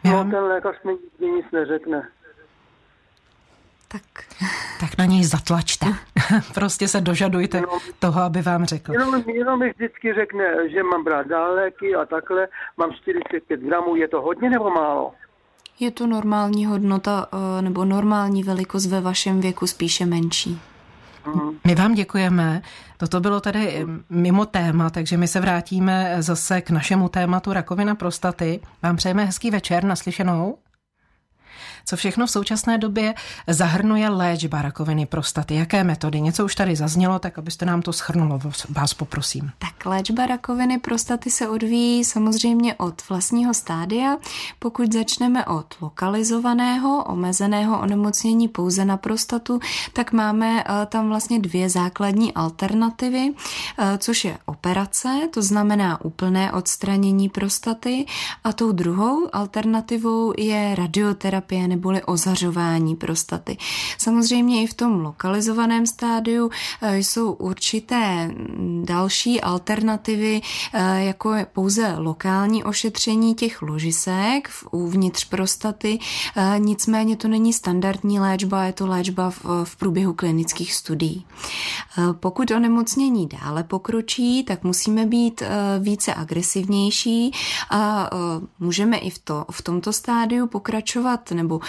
No, 0.04 0.24
ten 0.30 0.44
lékař 0.44 0.76
mi 0.84 0.92
nic 1.26 1.46
neřekne. 1.52 2.08
Tak. 3.88 4.02
tak 4.80 4.98
na 4.98 5.04
něj 5.04 5.24
zatlačte. 5.24 5.86
prostě 6.54 6.88
se 6.88 7.00
dožadujte 7.00 7.56
jenom, 7.56 7.78
toho, 7.98 8.20
aby 8.20 8.42
vám 8.42 8.64
řekl. 8.64 8.92
Jenom, 8.92 9.24
jenom 9.26 9.58
mi 9.58 9.70
vždycky 9.70 10.14
řekne, 10.14 10.68
že 10.68 10.82
mám 10.82 11.04
brát 11.04 11.26
dáleky 11.26 11.94
a 11.94 12.04
takhle, 12.04 12.48
mám 12.76 12.92
45 12.92 13.60
gramů, 13.60 13.96
je 13.96 14.08
to 14.08 14.20
hodně 14.20 14.50
nebo 14.50 14.70
málo? 14.70 15.14
Je 15.80 15.90
to 15.90 16.06
normální 16.06 16.66
hodnota 16.66 17.26
eh, 17.32 17.62
nebo 17.62 17.84
normální 17.84 18.42
velikost 18.42 18.86
ve 18.86 19.00
vašem 19.00 19.40
věku, 19.40 19.66
spíše 19.66 20.06
menší. 20.06 20.60
My 21.64 21.74
vám 21.74 21.94
děkujeme. 21.94 22.62
Toto 22.96 23.20
bylo 23.20 23.40
tady 23.40 23.86
mimo 24.10 24.46
téma, 24.46 24.90
takže 24.90 25.16
my 25.16 25.28
se 25.28 25.40
vrátíme 25.40 26.16
zase 26.18 26.60
k 26.60 26.70
našemu 26.70 27.08
tématu 27.08 27.52
rakovina 27.52 27.94
prostaty. 27.94 28.60
Vám 28.82 28.96
přejeme 28.96 29.24
hezký 29.24 29.50
večer, 29.50 29.84
naslyšenou 29.84 30.58
co 31.84 31.96
všechno 31.96 32.26
v 32.26 32.30
současné 32.30 32.78
době 32.78 33.14
zahrnuje 33.46 34.08
léčba 34.08 34.62
rakoviny 34.62 35.06
prostaty, 35.06 35.54
jaké 35.54 35.84
metody. 35.84 36.20
Něco 36.20 36.44
už 36.44 36.54
tady 36.54 36.76
zaznělo, 36.76 37.18
tak 37.18 37.38
abyste 37.38 37.66
nám 37.66 37.82
to 37.82 37.92
schrnulo, 37.92 38.40
vás 38.68 38.94
poprosím. 38.94 39.50
Tak 39.58 39.86
léčba 39.86 40.26
rakoviny 40.26 40.78
prostaty 40.78 41.30
se 41.30 41.48
odvíjí 41.48 42.04
samozřejmě 42.04 42.74
od 42.74 43.08
vlastního 43.08 43.54
stádia. 43.54 44.16
Pokud 44.58 44.92
začneme 44.92 45.44
od 45.44 45.74
lokalizovaného, 45.80 47.04
omezeného 47.04 47.80
onemocnění 47.80 48.48
pouze 48.48 48.84
na 48.84 48.96
prostatu, 48.96 49.60
tak 49.92 50.12
máme 50.12 50.64
eh, 50.66 50.86
tam 50.86 51.08
vlastně 51.08 51.40
dvě 51.40 51.70
základní 51.70 52.34
alternativy, 52.34 53.34
eh, 53.78 53.98
což 53.98 54.24
je 54.24 54.38
operace, 54.46 55.28
to 55.30 55.42
znamená 55.42 56.04
úplné 56.04 56.52
odstranění 56.52 57.28
prostaty 57.28 58.06
a 58.44 58.52
tou 58.52 58.72
druhou 58.72 59.28
alternativou 59.32 60.32
je 60.38 60.74
radioterapie 60.74 61.68
neboli 61.72 62.02
ozařování 62.04 62.96
prostaty. 62.96 63.56
Samozřejmě 63.98 64.62
i 64.62 64.66
v 64.66 64.74
tom 64.74 65.00
lokalizovaném 65.00 65.86
stádiu 65.86 66.50
eh, 66.82 66.98
jsou 66.98 67.32
určité 67.32 68.30
další 68.84 69.40
alternativy, 69.40 70.40
eh, 70.72 71.04
jako 71.04 71.32
je 71.32 71.46
pouze 71.46 71.94
lokální 71.96 72.64
ošetření 72.64 73.34
těch 73.34 73.62
ložisek 73.62 74.50
uvnitř 74.70 75.24
prostaty, 75.24 75.98
eh, 76.36 76.58
nicméně 76.58 77.16
to 77.16 77.28
není 77.28 77.52
standardní 77.52 78.20
léčba, 78.20 78.64
je 78.64 78.72
to 78.72 78.86
léčba 78.86 79.30
v, 79.30 79.44
v 79.64 79.76
průběhu 79.76 80.12
klinických 80.12 80.74
studií. 80.74 81.26
Pokud 82.12 82.50
onemocnění 82.50 83.28
dále 83.28 83.64
pokročí, 83.64 84.44
tak 84.44 84.64
musíme 84.64 85.06
být 85.06 85.42
více 85.78 86.14
agresivnější 86.14 87.32
a 87.70 88.10
můžeme 88.58 88.96
i 88.96 89.10
v, 89.10 89.18
to, 89.18 89.44
v 89.50 89.62
tomto 89.62 89.92
stádiu 89.92 90.46
pokračovat 90.46 91.30
nebo 91.30 91.60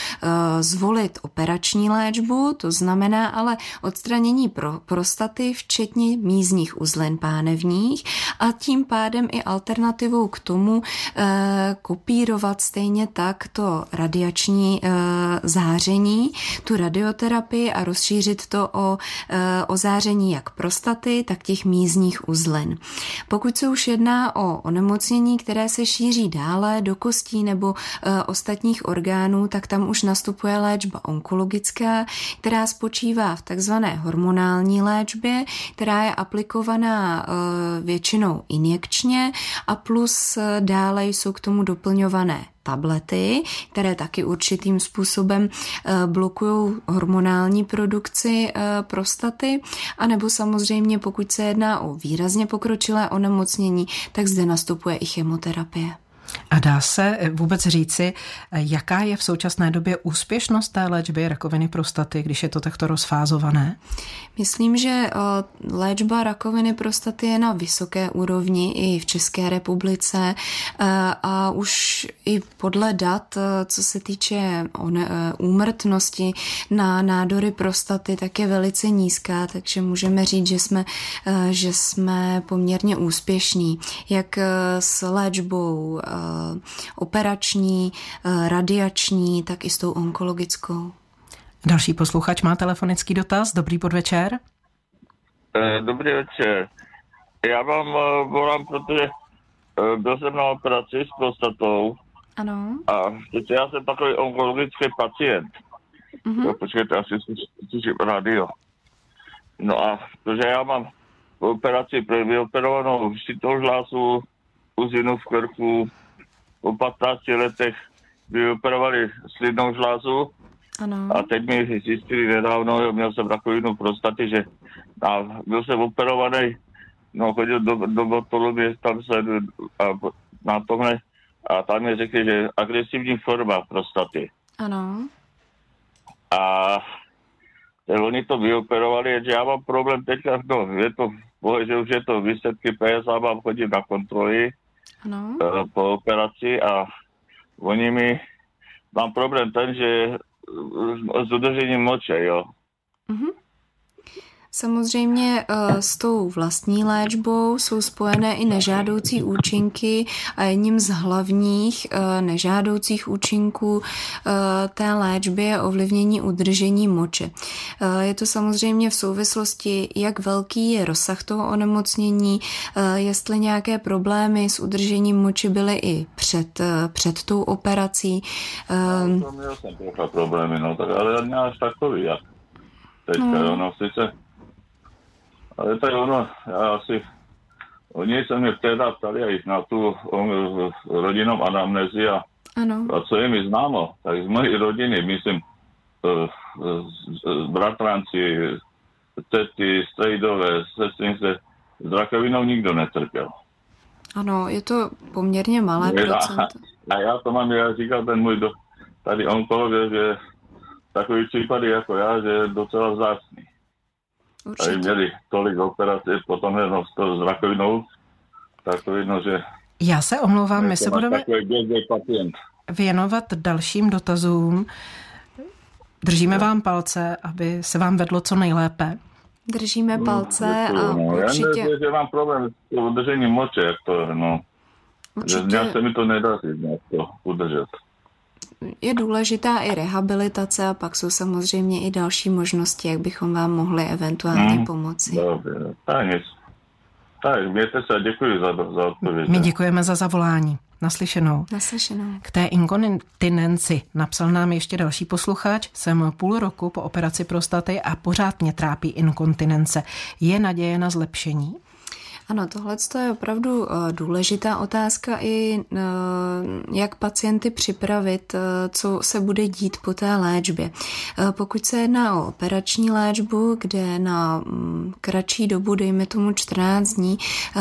zvolit 0.60 1.19
operační 1.21 1.89
léčbu, 1.89 2.53
to 2.58 2.71
znamená 2.71 3.27
ale 3.27 3.58
odstranění 3.82 4.49
pro, 4.49 4.79
prostaty, 4.86 5.53
včetně 5.53 6.17
mízních 6.17 6.82
uzlin 6.82 7.17
pánevních 7.17 8.03
a 8.39 8.51
tím 8.51 8.86
pádem 8.86 9.27
i 9.32 9.43
alternativou 9.43 10.27
k 10.27 10.39
tomu 10.39 10.82
kopírovat 11.82 12.62
stejně 12.62 13.08
tak 13.08 13.47
to 13.47 13.86
radiační 13.91 14.82
záření, 15.43 16.32
tu 16.63 16.77
radioterapii 16.77 17.73
a 17.73 17.84
rozšířit 17.84 18.47
to 18.47 18.69
o, 18.73 18.97
o 19.67 19.77
záření 19.77 20.32
jak 20.32 20.49
prostaty, 20.49 21.23
tak 21.27 21.43
těch 21.43 21.65
mízních 21.65 22.29
uzlin. 22.29 22.77
Pokud 23.27 23.58
se 23.58 23.67
už 23.67 23.88
jedná 23.88 24.36
o 24.36 24.62
onemocnění, 24.62 25.38
které 25.38 25.69
se 25.69 25.86
šíří 25.86 26.29
dále 26.29 26.82
do 26.82 26.95
kostí 26.95 27.43
nebo 27.43 27.73
ostatních 28.27 28.88
orgánů, 28.88 29.47
tak 29.47 29.67
tam 29.67 29.83
už 29.89 30.04
nastupuje 30.04 30.58
léčba 30.58 31.06
onkologická, 31.06 32.06
která 32.41 32.67
spočívá 32.67 33.36
v 33.36 33.41
takzvané 33.41 33.96
hormonální 33.96 34.82
léčbě, 34.82 35.46
která 35.76 36.04
je 36.04 36.15
aplikovaná 36.15 37.26
e, 37.26 37.82
většinou 37.82 38.43
injekčně 38.50 39.32
a 39.67 39.76
plus 39.76 40.38
e, 40.38 40.58
dále 40.60 41.06
jsou 41.06 41.32
k 41.32 41.39
tomu 41.39 41.63
doplňované 41.63 42.46
tablety, 42.63 43.43
které 43.72 43.96
taky 43.96 44.24
určitým 44.24 44.80
způsobem 44.80 45.50
eh, 45.86 46.08
blokují 46.08 46.74
hormonální 46.88 47.63
produkci 47.63 48.54
prostaty, 48.82 49.62
anebo 49.98 50.30
samozřejmě 50.30 51.00
pokud 51.00 51.32
se 51.32 51.43
jedná 51.43 51.80
o 51.80 51.93
výrazně 51.93 52.46
pokročilé 52.46 53.10
onemocnění, 53.10 53.86
tak 54.12 54.28
zde 54.28 54.46
nastupuje 54.46 54.96
i 54.98 55.06
chemoterapie. 55.06 56.02
A 56.50 56.60
dá 56.60 56.82
se 56.82 57.17
vůbec 57.34 57.67
říci, 57.67 58.13
jaká 58.52 59.00
je 59.00 59.17
v 59.17 59.24
současné 59.24 59.72
době 59.72 59.98
úspěšnost 59.98 60.69
té 60.69 60.88
léčby 60.88 61.28
rakoviny 61.28 61.67
prostaty, 61.67 62.24
když 62.24 62.43
je 62.43 62.50
to 62.50 62.60
takto 62.60 62.88
rozfázované? 62.88 63.78
Myslím, 64.38 64.78
že 64.78 64.89
eh, 64.89 65.13
léčba 65.72 66.24
rakoviny 66.24 66.74
prostaty 66.74 67.28
je 67.28 67.39
na 67.39 67.54
vysoké 67.54 68.10
úrovni 68.10 68.72
i 68.72 69.00
v 69.00 69.06
České 69.06 69.50
republice 69.50 70.36
eh, 70.36 70.86
a 71.24 71.52
už 71.52 72.08
i 72.26 72.39
podle 72.58 72.93
dat, 72.93 73.38
eh, 73.38 73.65
co 73.65 73.84
se 73.84 74.00
týče 74.00 74.65
úmrtnosti 75.38 76.34
na 76.72 77.02
nádory 77.02 77.52
prostaty, 77.52 78.15
tak 78.15 78.39
je 78.39 78.48
velice 78.48 78.89
nízká, 78.89 79.48
takže 79.48 79.82
můžeme 79.82 80.26
říct, 80.26 80.48
že 80.48 80.60
jsme, 80.60 80.86
že 81.50 81.74
jsme 81.74 82.43
poměrně 82.46 82.98
úspěšní, 82.98 83.80
jak 84.10 84.38
s 84.80 85.02
léčbou 85.10 86.02
operační, 86.95 87.91
radiační, 88.47 89.43
tak 89.43 89.65
i 89.65 89.69
s 89.69 89.77
tou 89.77 89.91
onkologickou. 89.91 90.91
Další 91.65 91.93
posluchač 91.93 92.41
má 92.41 92.55
telefonický 92.55 93.13
dotaz. 93.13 93.53
Dobrý 93.53 93.79
podvečer. 93.79 94.39
Eh, 95.55 95.81
dobrý 95.81 96.13
večer. 96.13 96.69
Já 97.49 97.62
vám 97.62 97.86
volám, 98.29 98.65
protože 98.65 99.09
byl 99.97 100.17
jsem 100.17 100.36
na 100.36 100.43
operaci 100.43 101.05
s 101.05 101.17
prostatou. 101.17 101.95
Ano. 102.38 102.79
A 102.88 103.01
já 103.49 103.69
jsem 103.69 103.86
takový 103.86 104.13
onkologický 104.13 104.86
pacient. 104.97 105.51
Uh-huh. 106.25 106.57
počkejte, 106.59 106.95
asi 106.97 107.15
slyším 107.69 107.95
radio. 108.05 108.47
No 109.59 109.83
a 109.83 109.99
protože 110.23 110.47
já 110.47 110.63
mám 110.63 110.88
operaci 111.39 112.01
pro 112.01 112.25
vyoperovanou 112.25 113.15
šitou 113.15 113.59
žlázu, 113.59 114.23
uzinu 114.75 115.17
v 115.17 115.23
krku, 115.23 115.89
po 116.63 116.71
15 116.71 117.28
letech 117.28 117.76
vyoperovali 118.32 119.12
slidnou 119.36 119.76
žlázu 119.76 120.32
ano. 120.80 121.10
A 121.12 121.23
teď 121.23 121.45
mi 121.45 121.80
zjistili 121.80 122.28
nedávno, 122.28 122.91
měl 122.91 123.13
jsem 123.13 123.28
rakovinu 123.28 123.76
prostaty, 123.76 124.30
že 124.30 124.45
a 125.02 125.23
byl 125.45 125.63
jsem 125.63 125.80
operovaný, 125.80 126.58
no 127.13 127.34
chodil 127.34 127.60
do, 127.60 127.76
do 127.76 128.06
doktoru, 128.06 128.56
tam 128.82 129.04
se 129.04 129.13
a, 129.80 129.84
na 130.45 130.60
tomhle 130.67 130.99
a 131.49 131.63
tam 131.63 131.84
mi 131.84 131.95
řekli, 131.95 132.26
že 132.26 132.49
agresivní 132.58 133.17
forma 133.17 133.62
prostaty. 133.62 134.32
Ano. 134.60 135.08
A 136.32 136.80
že 137.88 137.93
oni 137.93 138.26
to 138.26 138.38
vyoperovali, 138.38 139.21
že 139.26 139.32
já 139.32 139.43
mám 139.43 139.63
problém 139.63 140.04
teďka, 140.04 140.41
no, 140.49 140.73
je 140.73 140.93
to, 140.93 141.10
že 141.67 141.78
už 141.78 141.89
je 141.89 142.04
to 142.04 142.21
výsledky 142.21 142.71
PSA, 142.71 143.19
mám 143.19 143.41
chodit 143.41 143.67
na 143.67 143.84
kontroly 143.84 144.52
ano. 145.05 145.37
E, 145.41 145.67
po 145.73 145.93
operaci 145.93 146.61
a 146.61 146.85
oni 147.59 147.91
mi, 147.91 148.19
mám 148.95 149.13
problém 149.13 149.51
ten, 149.51 149.75
že 149.75 150.17
s 151.25 151.31
udržením 151.31 151.81
moče, 151.83 152.23
jo. 152.23 152.43
Mm-hmm. 153.09 153.42
Samozřejmě 154.55 155.45
eh, 155.47 155.81
s 155.81 155.97
tou 155.97 156.29
vlastní 156.29 156.83
léčbou 156.83 157.57
jsou 157.57 157.81
spojené 157.81 158.35
i 158.35 158.45
nežádoucí 158.45 159.23
účinky 159.23 160.05
a 160.37 160.43
jedním 160.43 160.79
z 160.79 160.89
hlavních 160.89 161.87
eh, 161.91 162.21
nežádoucích 162.21 163.07
účinků 163.07 163.81
eh, 163.81 164.31
té 164.73 164.93
léčby 164.93 165.43
je 165.43 165.61
ovlivnění 165.61 166.21
udržení 166.21 166.87
moče. 166.87 167.29
Je 167.99 168.13
to 168.13 168.25
samozřejmě 168.25 168.89
v 168.89 168.93
souvislosti, 168.93 169.89
jak 169.95 170.19
velký 170.19 170.71
je 170.71 170.85
rozsah 170.85 171.23
toho 171.23 171.49
onemocnění, 171.49 172.39
jestli 172.95 173.39
nějaké 173.39 173.77
problémy 173.77 174.49
s 174.49 174.59
udržením 174.59 175.17
moči 175.17 175.49
byly 175.49 175.79
i 175.83 176.05
před, 176.15 176.61
před 176.93 177.23
tou 177.23 177.41
operací. 177.41 178.21
No, 179.07 179.21
to 179.21 179.31
měl 179.31 179.55
jsem 179.55 179.75
problémy, 180.11 180.59
no 180.59 180.75
tak 180.75 180.89
ale 180.89 181.37
až 181.37 181.57
takový, 181.57 182.03
jak 182.03 182.19
teďka, 183.05 183.25
no. 183.25 183.55
no, 183.55 183.73
sice 183.77 184.22
ale 185.57 185.79
tak 185.79 185.93
ono, 185.93 186.27
já 186.47 186.75
asi, 186.75 187.03
oni 187.93 188.25
se 188.25 188.39
mě 188.39 188.51
teda 188.61 188.91
ptali 188.91 189.35
i 189.35 189.43
na 189.45 189.61
tu 189.61 189.95
rodinou 190.89 191.43
anamnezi 191.43 192.07
a, 192.07 192.23
ano. 192.55 192.87
a 192.95 193.01
co 193.01 193.15
je 193.15 193.27
mi 193.27 193.47
známo, 193.47 193.93
tak 194.03 194.23
z 194.23 194.27
mojej 194.27 194.57
rodiny, 194.57 195.01
myslím, 195.01 195.41
bratranci, 197.47 198.37
tety, 199.29 199.85
strejdové, 199.93 200.63
sestrince, 200.75 201.39
s 201.79 201.91
rakovinou 201.91 202.43
nikdo 202.43 202.73
netrpěl. 202.73 203.29
Ano, 204.15 204.49
je 204.49 204.61
to 204.61 204.89
poměrně 205.13 205.61
malé 205.61 205.91
procento. 205.91 206.41
A, 206.91 206.95
a 206.95 206.99
já 206.99 207.17
to 207.17 207.31
mám, 207.31 207.51
já 207.51 207.73
říkal 207.73 208.05
ten 208.05 208.19
můj 208.19 208.37
do, 208.37 208.51
tady 209.03 209.27
onkolog, 209.27 209.91
že 209.91 210.17
takový 210.93 211.27
případy 211.27 211.69
jako 211.69 211.95
já, 211.95 212.19
že 212.19 212.29
je 212.29 212.47
docela 212.47 212.89
vzácný. 212.89 213.43
Určitě. 214.43 214.69
Tady 214.69 214.77
měli 214.77 215.12
tolik 215.29 215.58
operací, 215.58 216.10
potom 216.27 216.58
jenom 216.58 216.84
s 216.86 217.27
rakovinou, 217.27 217.84
tak 218.63 218.84
to 218.84 218.91
vidno, 218.91 219.21
že... 219.21 219.43
Já 219.82 220.01
se 220.01 220.19
omlouvám, 220.19 220.67
my 220.67 220.77
se 220.77 220.89
budeme 220.89 221.23
pacient. 221.89 222.36
věnovat 222.77 223.23
dalším 223.34 223.89
dotazům. 223.89 224.65
Držíme 226.06 226.38
vám 226.38 226.62
palce, 226.62 227.17
aby 227.23 227.63
se 227.63 227.77
vám 227.77 227.97
vedlo 227.97 228.21
co 228.21 228.36
nejlépe. 228.36 228.97
Držíme 229.47 229.97
palce 229.97 230.67
a 230.67 230.93
no, 230.93 231.06
určitě... 231.06 231.60
Já 231.60 231.79
že 231.79 231.91
mám 231.91 232.08
problém 232.08 232.49
s 232.49 232.77
udržením 232.77 233.29
moče, 233.29 233.62
jak 233.62 233.75
to, 233.86 234.13
no. 234.13 234.39
Určitě... 235.15 235.56
Já 235.56 235.71
se 235.71 235.82
mi 235.82 235.93
to 235.93 236.06
nedaří 236.06 236.47
nějak 236.56 236.82
to 236.91 237.10
udržet 237.23 237.65
je 238.82 238.93
důležitá 238.93 239.58
i 239.58 239.76
rehabilitace 239.76 240.67
a 240.67 240.73
pak 240.73 240.95
jsou 240.95 241.10
samozřejmě 241.10 241.88
i 241.88 241.91
další 241.91 242.30
možnosti, 242.30 242.88
jak 242.88 242.99
bychom 242.99 243.34
vám 243.34 243.52
mohli 243.52 243.84
eventuálně 243.86 244.41
hmm. 244.41 244.65
pomoci. 244.65 245.15
Dobře, 245.15 245.76
tak 245.86 246.06
nic. 246.06 246.23
Tak, 247.23 247.52
mějte 247.52 247.82
se 247.88 247.95
a 247.95 247.99
děkuji 247.99 248.39
za, 248.39 248.73
za 248.73 248.88
odpověď. 248.88 249.30
My 249.30 249.39
děkujeme 249.39 249.84
za 249.84 249.95
zavolání. 249.95 250.58
Naslyšenou. 250.82 251.45
Naslyšenou. 251.52 252.19
K 252.21 252.32
té 252.32 252.45
inkontinenci 252.45 253.82
napsal 253.93 254.32
nám 254.32 254.52
ještě 254.52 254.78
další 254.78 255.06
posluchač. 255.06 255.69
Jsem 255.73 256.12
půl 256.17 256.39
roku 256.39 256.69
po 256.69 256.82
operaci 256.82 257.23
prostaty 257.23 257.82
a 257.82 257.95
pořád 257.95 258.41
mě 258.41 258.54
trápí 258.54 258.89
inkontinence. 258.89 259.84
Je 260.19 260.39
naděje 260.39 260.78
na 260.78 260.89
zlepšení? 260.89 261.56
Ano, 262.27 262.47
tohle 262.47 262.77
je 262.99 263.12
opravdu 263.12 263.67
eh, 263.71 263.91
důležitá 263.91 264.57
otázka 264.57 265.17
i 265.21 265.59
eh, 265.59 265.77
jak 266.71 266.95
pacienty 266.95 267.49
připravit, 267.49 268.36
eh, 268.36 268.39
co 268.69 268.99
se 269.03 269.19
bude 269.19 269.47
dít 269.47 269.77
po 269.83 269.93
té 269.93 270.15
léčbě. 270.15 270.71
Pokud 271.31 271.65
se 271.65 271.77
jedná 271.77 272.15
o 272.15 272.27
operační 272.27 272.91
léčbu, 272.91 273.57
kde 273.62 273.99
na 273.99 274.38
mm, 274.38 274.93
kratší 275.01 275.47
dobu, 275.47 275.75
dejme 275.75 276.05
tomu 276.05 276.33
14 276.33 276.93
dní, 276.93 277.17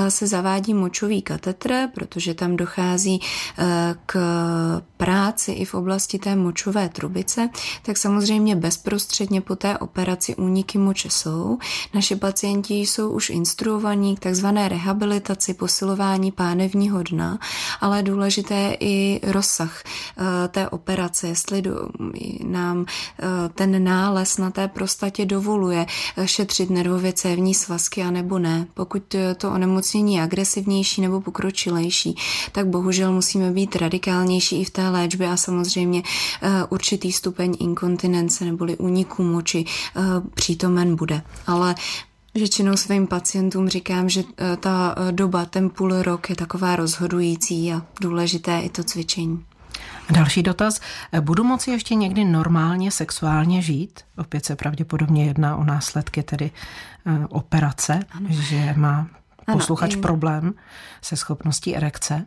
se 0.08 0.26
zavádí 0.26 0.74
močový 0.74 1.22
katetr, 1.22 1.88
protože 1.94 2.34
tam 2.34 2.56
dochází 2.56 3.20
k 4.06 4.16
práci 4.96 5.52
i 5.52 5.64
v 5.64 5.74
oblasti 5.74 6.18
té 6.18 6.36
močové 6.36 6.88
trubice, 6.88 7.48
tak 7.82 7.96
samozřejmě 7.96 8.56
bezprostředně 8.56 9.40
po 9.40 9.56
té 9.56 9.78
operaci 9.78 10.36
úniky 10.36 10.78
moče 10.78 11.10
jsou. 11.10 11.58
Naše 11.94 12.16
pacienti 12.16 12.74
jsou 12.74 13.10
už 13.10 13.30
instruovaní 13.30 14.16
k 14.16 14.20
takzvané 14.20 14.51
takzvané 14.52 14.68
rehabilitaci, 14.68 15.54
posilování 15.54 16.32
pánevního 16.32 17.02
dna, 17.02 17.38
ale 17.80 18.02
důležité 18.02 18.54
je 18.54 18.76
i 18.80 19.20
rozsah 19.24 19.82
té 20.48 20.68
operace, 20.68 21.28
jestli 21.28 21.62
nám 22.44 22.86
ten 23.54 23.84
nález 23.84 24.38
na 24.38 24.50
té 24.50 24.68
prostatě 24.68 25.24
dovoluje 25.24 25.86
šetřit 26.24 26.70
nervově 26.70 27.12
cévní 27.12 27.54
svazky, 27.54 28.02
anebo 28.02 28.38
ne. 28.38 28.66
Pokud 28.74 29.14
to 29.36 29.50
onemocnění 29.50 30.14
je 30.14 30.22
agresivnější 30.22 31.00
nebo 31.00 31.20
pokročilejší, 31.20 32.16
tak 32.52 32.66
bohužel 32.66 33.12
musíme 33.12 33.50
být 33.50 33.76
radikálnější 33.76 34.60
i 34.60 34.64
v 34.64 34.70
té 34.70 34.88
léčbě 34.88 35.28
a 35.28 35.36
samozřejmě 35.36 36.02
určitý 36.68 37.12
stupeň 37.12 37.56
inkontinence 37.60 38.44
neboli 38.44 38.76
úniku 38.76 39.22
moči 39.22 39.64
přítomen 40.34 40.96
bude. 40.96 41.22
Ale 41.46 41.74
Většinou 42.34 42.76
svým 42.76 43.06
pacientům 43.06 43.68
říkám, 43.68 44.08
že 44.08 44.20
e, 44.20 44.56
ta 44.56 44.94
e, 45.08 45.12
doba, 45.12 45.44
ten 45.44 45.70
půl 45.70 46.02
rok 46.02 46.30
je 46.30 46.36
taková 46.36 46.76
rozhodující 46.76 47.72
a 47.72 47.82
důležité 48.00 48.60
i 48.60 48.68
to 48.68 48.84
cvičení. 48.84 49.44
Další 50.10 50.42
dotaz. 50.42 50.80
Budu 51.20 51.44
moci 51.44 51.70
ještě 51.70 51.94
někdy 51.94 52.24
normálně 52.24 52.90
sexuálně 52.90 53.62
žít? 53.62 54.00
Opět 54.16 54.44
se 54.44 54.56
pravděpodobně 54.56 55.26
jedná 55.26 55.56
o 55.56 55.64
následky 55.64 56.22
tedy 56.22 56.50
operace, 57.28 58.00
ano. 58.10 58.26
že 58.30 58.74
má 58.76 59.06
posluchač 59.52 59.92
ano, 59.92 60.02
problém 60.02 60.54
se 61.02 61.16
schopností 61.16 61.76
erekce. 61.76 62.26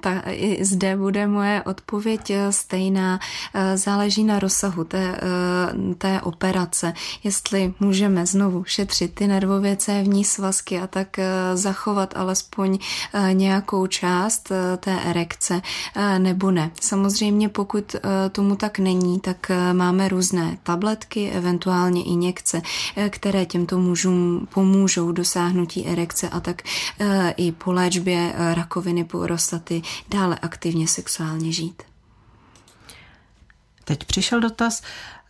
Ta, 0.00 0.22
I 0.26 0.64
zde 0.64 0.96
bude 0.96 1.26
moje 1.26 1.62
odpověď 1.62 2.30
eh, 2.30 2.52
stejná. 2.52 3.20
Eh, 3.54 3.76
záleží 3.76 4.24
na 4.24 4.38
rozsahu 4.38 4.84
té, 4.84 5.16
eh, 5.16 5.94
té 5.94 6.20
operace. 6.20 6.92
Jestli 7.24 7.74
můžeme 7.80 8.26
znovu 8.26 8.64
šetřit 8.64 9.14
ty 9.14 9.26
nervově 9.26 9.76
cévní 9.76 10.24
svazky 10.24 10.80
a 10.80 10.86
tak 10.86 11.16
zachovat 11.54 12.16
alespoň 12.16 12.78
nějakou 13.32 13.86
část 13.86 14.52
té 14.80 15.00
erekce 15.04 15.62
nebo 16.18 16.50
ne. 16.50 16.70
Samozřejmě 16.80 17.48
pokud 17.48 17.96
tomu 18.32 18.56
tak 18.56 18.78
není, 18.78 19.20
tak 19.20 19.50
máme 19.72 20.08
různé 20.08 20.58
tabletky, 20.62 21.30
eventuálně 21.30 22.04
injekce, 22.04 22.62
které 23.08 23.46
těmto 23.46 23.78
mužům 23.78 24.48
pomůžou 24.54 25.12
dosáhnutí 25.12 25.86
erekce 25.86 26.28
a 26.28 26.40
tak 26.40 26.62
i 27.36 27.52
po 27.52 27.72
léčbě 27.72 28.34
rakoviny 28.54 29.04
po 29.04 29.26
prostaty 29.54 29.82
dále 30.08 30.38
aktivně 30.42 30.88
sexuálně 30.88 31.52
žít. 31.52 31.82
Teď 33.84 34.04
přišel 34.04 34.40
dotaz. 34.40 34.82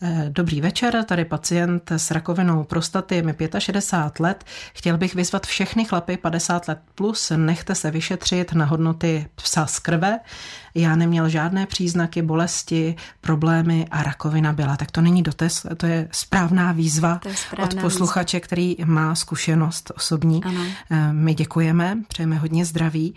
Eh, 0.03 0.27
dobrý 0.29 0.61
večer, 0.61 1.05
tady 1.05 1.25
pacient 1.25 1.91
s 1.91 2.11
rakovinou 2.11 2.65
prostaty, 2.65 3.15
je 3.15 3.23
mi 3.23 3.35
65 3.59 4.21
let. 4.21 4.45
Chtěl 4.75 4.99
bych 4.99 5.15
vyzvat 5.15 5.47
všechny 5.47 5.85
chlapy 5.85 6.17
50 6.17 6.69
let 6.69 6.79
plus, 6.95 7.33
nechte 7.37 7.75
se 7.75 7.91
vyšetřit 7.91 8.53
na 8.53 8.65
hodnoty 8.65 9.29
psa 9.35 9.67
z 9.67 9.79
krve. 9.79 10.21
Já 10.75 10.97
neměl 10.97 11.29
žádné 11.29 11.67
příznaky 11.67 12.23
bolesti, 12.23 12.97
problémy 13.21 13.87
a 13.91 14.03
rakovina 14.03 14.53
byla. 14.53 14.77
Tak 14.77 14.91
to 14.91 15.01
není 15.01 15.23
dotaz, 15.23 15.67
to 15.77 15.87
je 15.87 16.09
správná 16.13 16.73
výzva 16.73 17.21
je 17.25 17.37
správná 17.37 17.65
od 17.65 17.81
posluchače, 17.81 18.37
výzva. 18.37 18.47
který 18.47 18.77
má 18.85 19.15
zkušenost 19.15 19.93
osobní. 19.97 20.45
Ano. 20.45 20.61
Eh, 20.91 21.13
my 21.13 21.35
děkujeme, 21.35 21.99
přejeme 22.09 22.37
hodně 22.37 22.65
zdraví. 22.65 23.15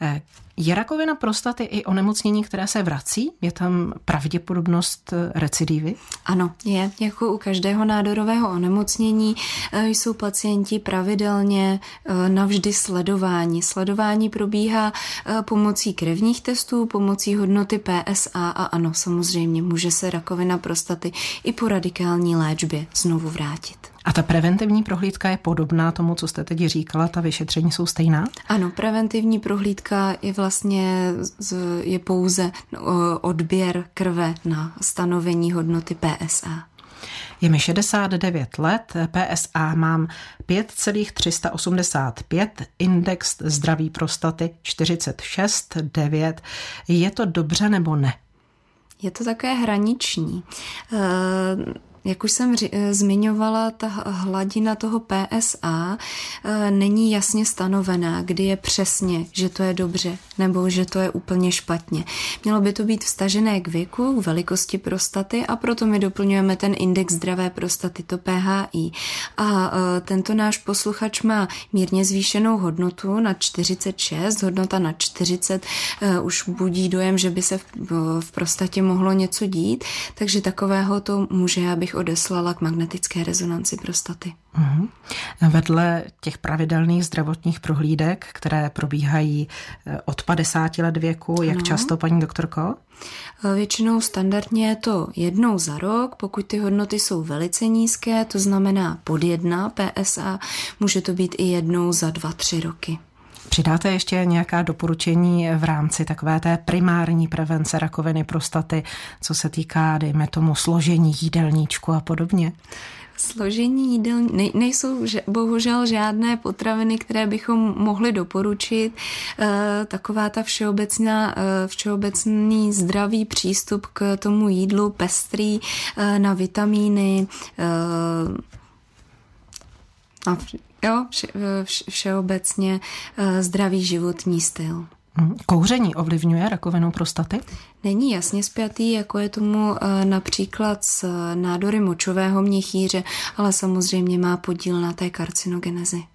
Eh, 0.00 0.22
je 0.60 0.74
rakovina 0.74 1.14
prostaty 1.14 1.64
i 1.64 1.84
onemocnění, 1.84 2.44
které 2.44 2.66
se 2.66 2.82
vrací? 2.82 3.30
Je 3.40 3.52
tam 3.52 3.92
pravděpodobnost 4.04 5.14
recidivy? 5.34 5.94
Ano, 6.26 6.50
je. 6.64 6.90
Jako 7.00 7.32
u 7.32 7.38
každého 7.38 7.84
nádorového 7.84 8.50
onemocnění 8.50 9.36
eh, 9.72 9.88
jsou 9.88 10.14
pacienti 10.14 10.78
pravidelně 10.78 11.80
eh, 12.04 12.28
navždy 12.28 12.72
sledování. 12.72 13.62
Sledování 13.62 14.28
probíhá 14.28 14.92
eh, 15.26 15.42
pomocí 15.42 15.94
krevních 15.94 16.40
testů, 16.40 16.86
pomocí 16.98 17.36
hodnoty 17.36 17.78
PSA 17.78 18.50
a 18.50 18.64
ano, 18.64 18.94
samozřejmě 18.94 19.62
může 19.62 19.90
se 19.90 20.10
rakovina 20.10 20.58
prostaty 20.58 21.12
i 21.44 21.52
po 21.52 21.68
radikální 21.68 22.36
léčbě 22.36 22.86
znovu 22.96 23.28
vrátit. 23.28 23.78
A 24.04 24.12
ta 24.12 24.22
preventivní 24.22 24.82
prohlídka 24.82 25.28
je 25.28 25.36
podobná 25.36 25.92
tomu, 25.92 26.14
co 26.14 26.28
jste 26.28 26.44
teď 26.44 26.58
říkala, 26.66 27.08
ta 27.08 27.20
vyšetření 27.20 27.72
jsou 27.72 27.86
stejná? 27.86 28.24
Ano, 28.48 28.70
preventivní 28.70 29.38
prohlídka 29.38 30.16
je 30.22 30.32
vlastně 30.32 31.12
je 31.82 31.98
pouze 31.98 32.50
odběr 33.20 33.84
krve 33.94 34.34
na 34.44 34.72
stanovení 34.80 35.52
hodnoty 35.52 35.96
PSA. 36.00 36.64
Je 37.40 37.48
mi 37.48 37.58
69 37.58 38.58
let, 38.58 38.92
PSA 39.10 39.74
mám 39.74 40.08
5,385, 40.46 42.62
index 42.78 43.36
zdraví 43.40 43.90
prostaty 43.90 44.50
46,9. 44.64 46.34
Je 46.88 47.10
to 47.10 47.24
dobře 47.24 47.68
nebo 47.68 47.96
ne? 47.96 48.14
Je 49.02 49.10
to 49.10 49.24
také 49.24 49.54
hraniční. 49.54 50.42
Jak 52.04 52.24
už 52.24 52.32
jsem 52.32 52.54
eh, 52.72 52.94
zmiňovala, 52.94 53.70
ta 53.70 53.86
hladina 54.06 54.74
toho 54.74 55.00
PSA 55.00 55.98
eh, 56.44 56.70
není 56.70 57.10
jasně 57.10 57.46
stanovená, 57.46 58.22
kdy 58.22 58.44
je 58.44 58.56
přesně, 58.56 59.26
že 59.32 59.48
to 59.48 59.62
je 59.62 59.74
dobře 59.74 60.18
nebo 60.38 60.70
že 60.70 60.84
to 60.84 60.98
je 60.98 61.10
úplně 61.10 61.52
špatně. 61.52 62.04
Mělo 62.44 62.60
by 62.60 62.72
to 62.72 62.84
být 62.84 63.04
vstažené 63.04 63.60
k 63.60 63.68
věku, 63.68 64.20
k 64.22 64.26
velikosti 64.26 64.78
prostaty 64.78 65.46
a 65.46 65.56
proto 65.56 65.86
my 65.86 65.98
doplňujeme 65.98 66.56
ten 66.56 66.74
index 66.78 67.14
zdravé 67.14 67.50
prostaty, 67.50 68.02
to 68.02 68.18
PHI. 68.18 68.90
A 69.36 69.70
eh, 69.72 70.00
tento 70.00 70.34
náš 70.34 70.58
posluchač 70.58 71.22
má 71.22 71.48
mírně 71.72 72.04
zvýšenou 72.04 72.58
hodnotu 72.58 73.20
na 73.20 73.34
46, 73.34 74.42
hodnota 74.42 74.78
na 74.78 74.92
40 74.92 75.66
už 76.22 76.48
budí 76.48 76.88
dojem, 76.88 77.18
že 77.18 77.30
by 77.30 77.42
se 77.42 77.60
v 78.20 78.32
prostatě 78.32 78.82
mohlo 78.82 79.12
něco 79.12 79.46
dít, 79.46 79.84
takže 80.14 80.40
takového 80.40 81.00
to 81.00 81.26
může, 81.30 81.60
abych 81.88 81.94
odeslala 81.94 82.54
k 82.54 82.60
magnetické 82.60 83.24
rezonanci 83.24 83.76
prostaty. 83.76 84.34
Uhum. 84.56 84.88
Vedle 85.48 86.04
těch 86.20 86.38
pravidelných 86.38 87.04
zdravotních 87.04 87.60
prohlídek, 87.60 88.26
které 88.32 88.70
probíhají 88.70 89.48
eh, 89.86 90.00
od 90.04 90.22
50 90.22 90.78
let 90.78 90.96
věku, 90.96 91.42
jak 91.42 91.62
často, 91.62 91.96
paní 91.96 92.20
doktorko? 92.20 92.74
Eh, 93.44 93.54
většinou 93.54 94.00
standardně 94.00 94.68
je 94.68 94.76
to 94.76 95.08
jednou 95.16 95.58
za 95.58 95.78
rok, 95.78 96.16
pokud 96.16 96.46
ty 96.46 96.58
hodnoty 96.58 96.98
jsou 96.98 97.22
velice 97.22 97.66
nízké, 97.66 98.24
to 98.24 98.38
znamená 98.38 98.98
pod 99.04 99.24
jedna 99.24 99.70
PSA, 99.70 100.38
může 100.80 101.00
to 101.00 101.12
být 101.12 101.34
i 101.38 101.44
jednou 101.44 101.92
za 101.92 102.10
dva, 102.10 102.32
tři 102.32 102.60
roky. 102.60 102.98
Přidáte 103.48 103.92
ještě 103.92 104.24
nějaká 104.24 104.62
doporučení 104.62 105.48
v 105.56 105.64
rámci 105.64 106.04
takové 106.04 106.40
té 106.40 106.58
primární 106.64 107.28
prevence 107.28 107.78
rakoviny 107.78 108.24
prostaty, 108.24 108.82
co 109.20 109.34
se 109.34 109.48
týká, 109.48 109.98
dejme 109.98 110.26
tomu, 110.26 110.54
složení 110.54 111.14
jídelníčku 111.20 111.92
a 111.92 112.00
podobně? 112.00 112.52
Složení 113.16 113.92
jídel 113.92 114.20
ne, 114.32 114.48
nejsou 114.54 115.06
že, 115.06 115.22
bohužel 115.26 115.86
žádné 115.86 116.36
potraviny, 116.36 116.98
které 116.98 117.26
bychom 117.26 117.74
mohli 117.76 118.12
doporučit. 118.12 118.92
E, 119.38 119.84
taková 119.86 120.28
ta 120.28 120.42
všeobecná, 120.42 121.34
e, 121.38 121.68
všeobecný 121.68 122.72
zdravý 122.72 123.24
přístup 123.24 123.86
k 123.86 124.16
tomu 124.16 124.48
jídlu, 124.48 124.90
pestrý 124.90 125.60
e, 125.96 126.18
na 126.18 126.34
vitamíny, 126.34 127.26
e, 127.58 127.64
a 130.26 130.36
jo, 130.82 131.06
vše, 131.10 131.26
vše, 131.64 131.84
všeobecně 131.90 132.80
eh, 133.16 133.42
zdravý 133.42 133.84
životní 133.84 134.40
styl. 134.40 134.86
Mhm. 135.16 135.36
Kouření 135.46 135.94
ovlivňuje 135.94 136.48
rakovinu 136.48 136.90
prostaty? 136.90 137.40
Není 137.84 138.10
jasně 138.10 138.42
spjatý, 138.42 138.92
jako 138.92 139.18
je 139.18 139.28
tomu 139.28 139.74
eh, 139.80 140.04
například 140.04 140.84
s 140.84 141.08
nádory 141.34 141.80
močového 141.80 142.42
měchýře, 142.42 143.04
ale 143.36 143.52
samozřejmě 143.52 144.18
má 144.18 144.36
podíl 144.36 144.80
na 144.80 144.92
té 144.92 145.10
karcinogenezi. 145.10 146.04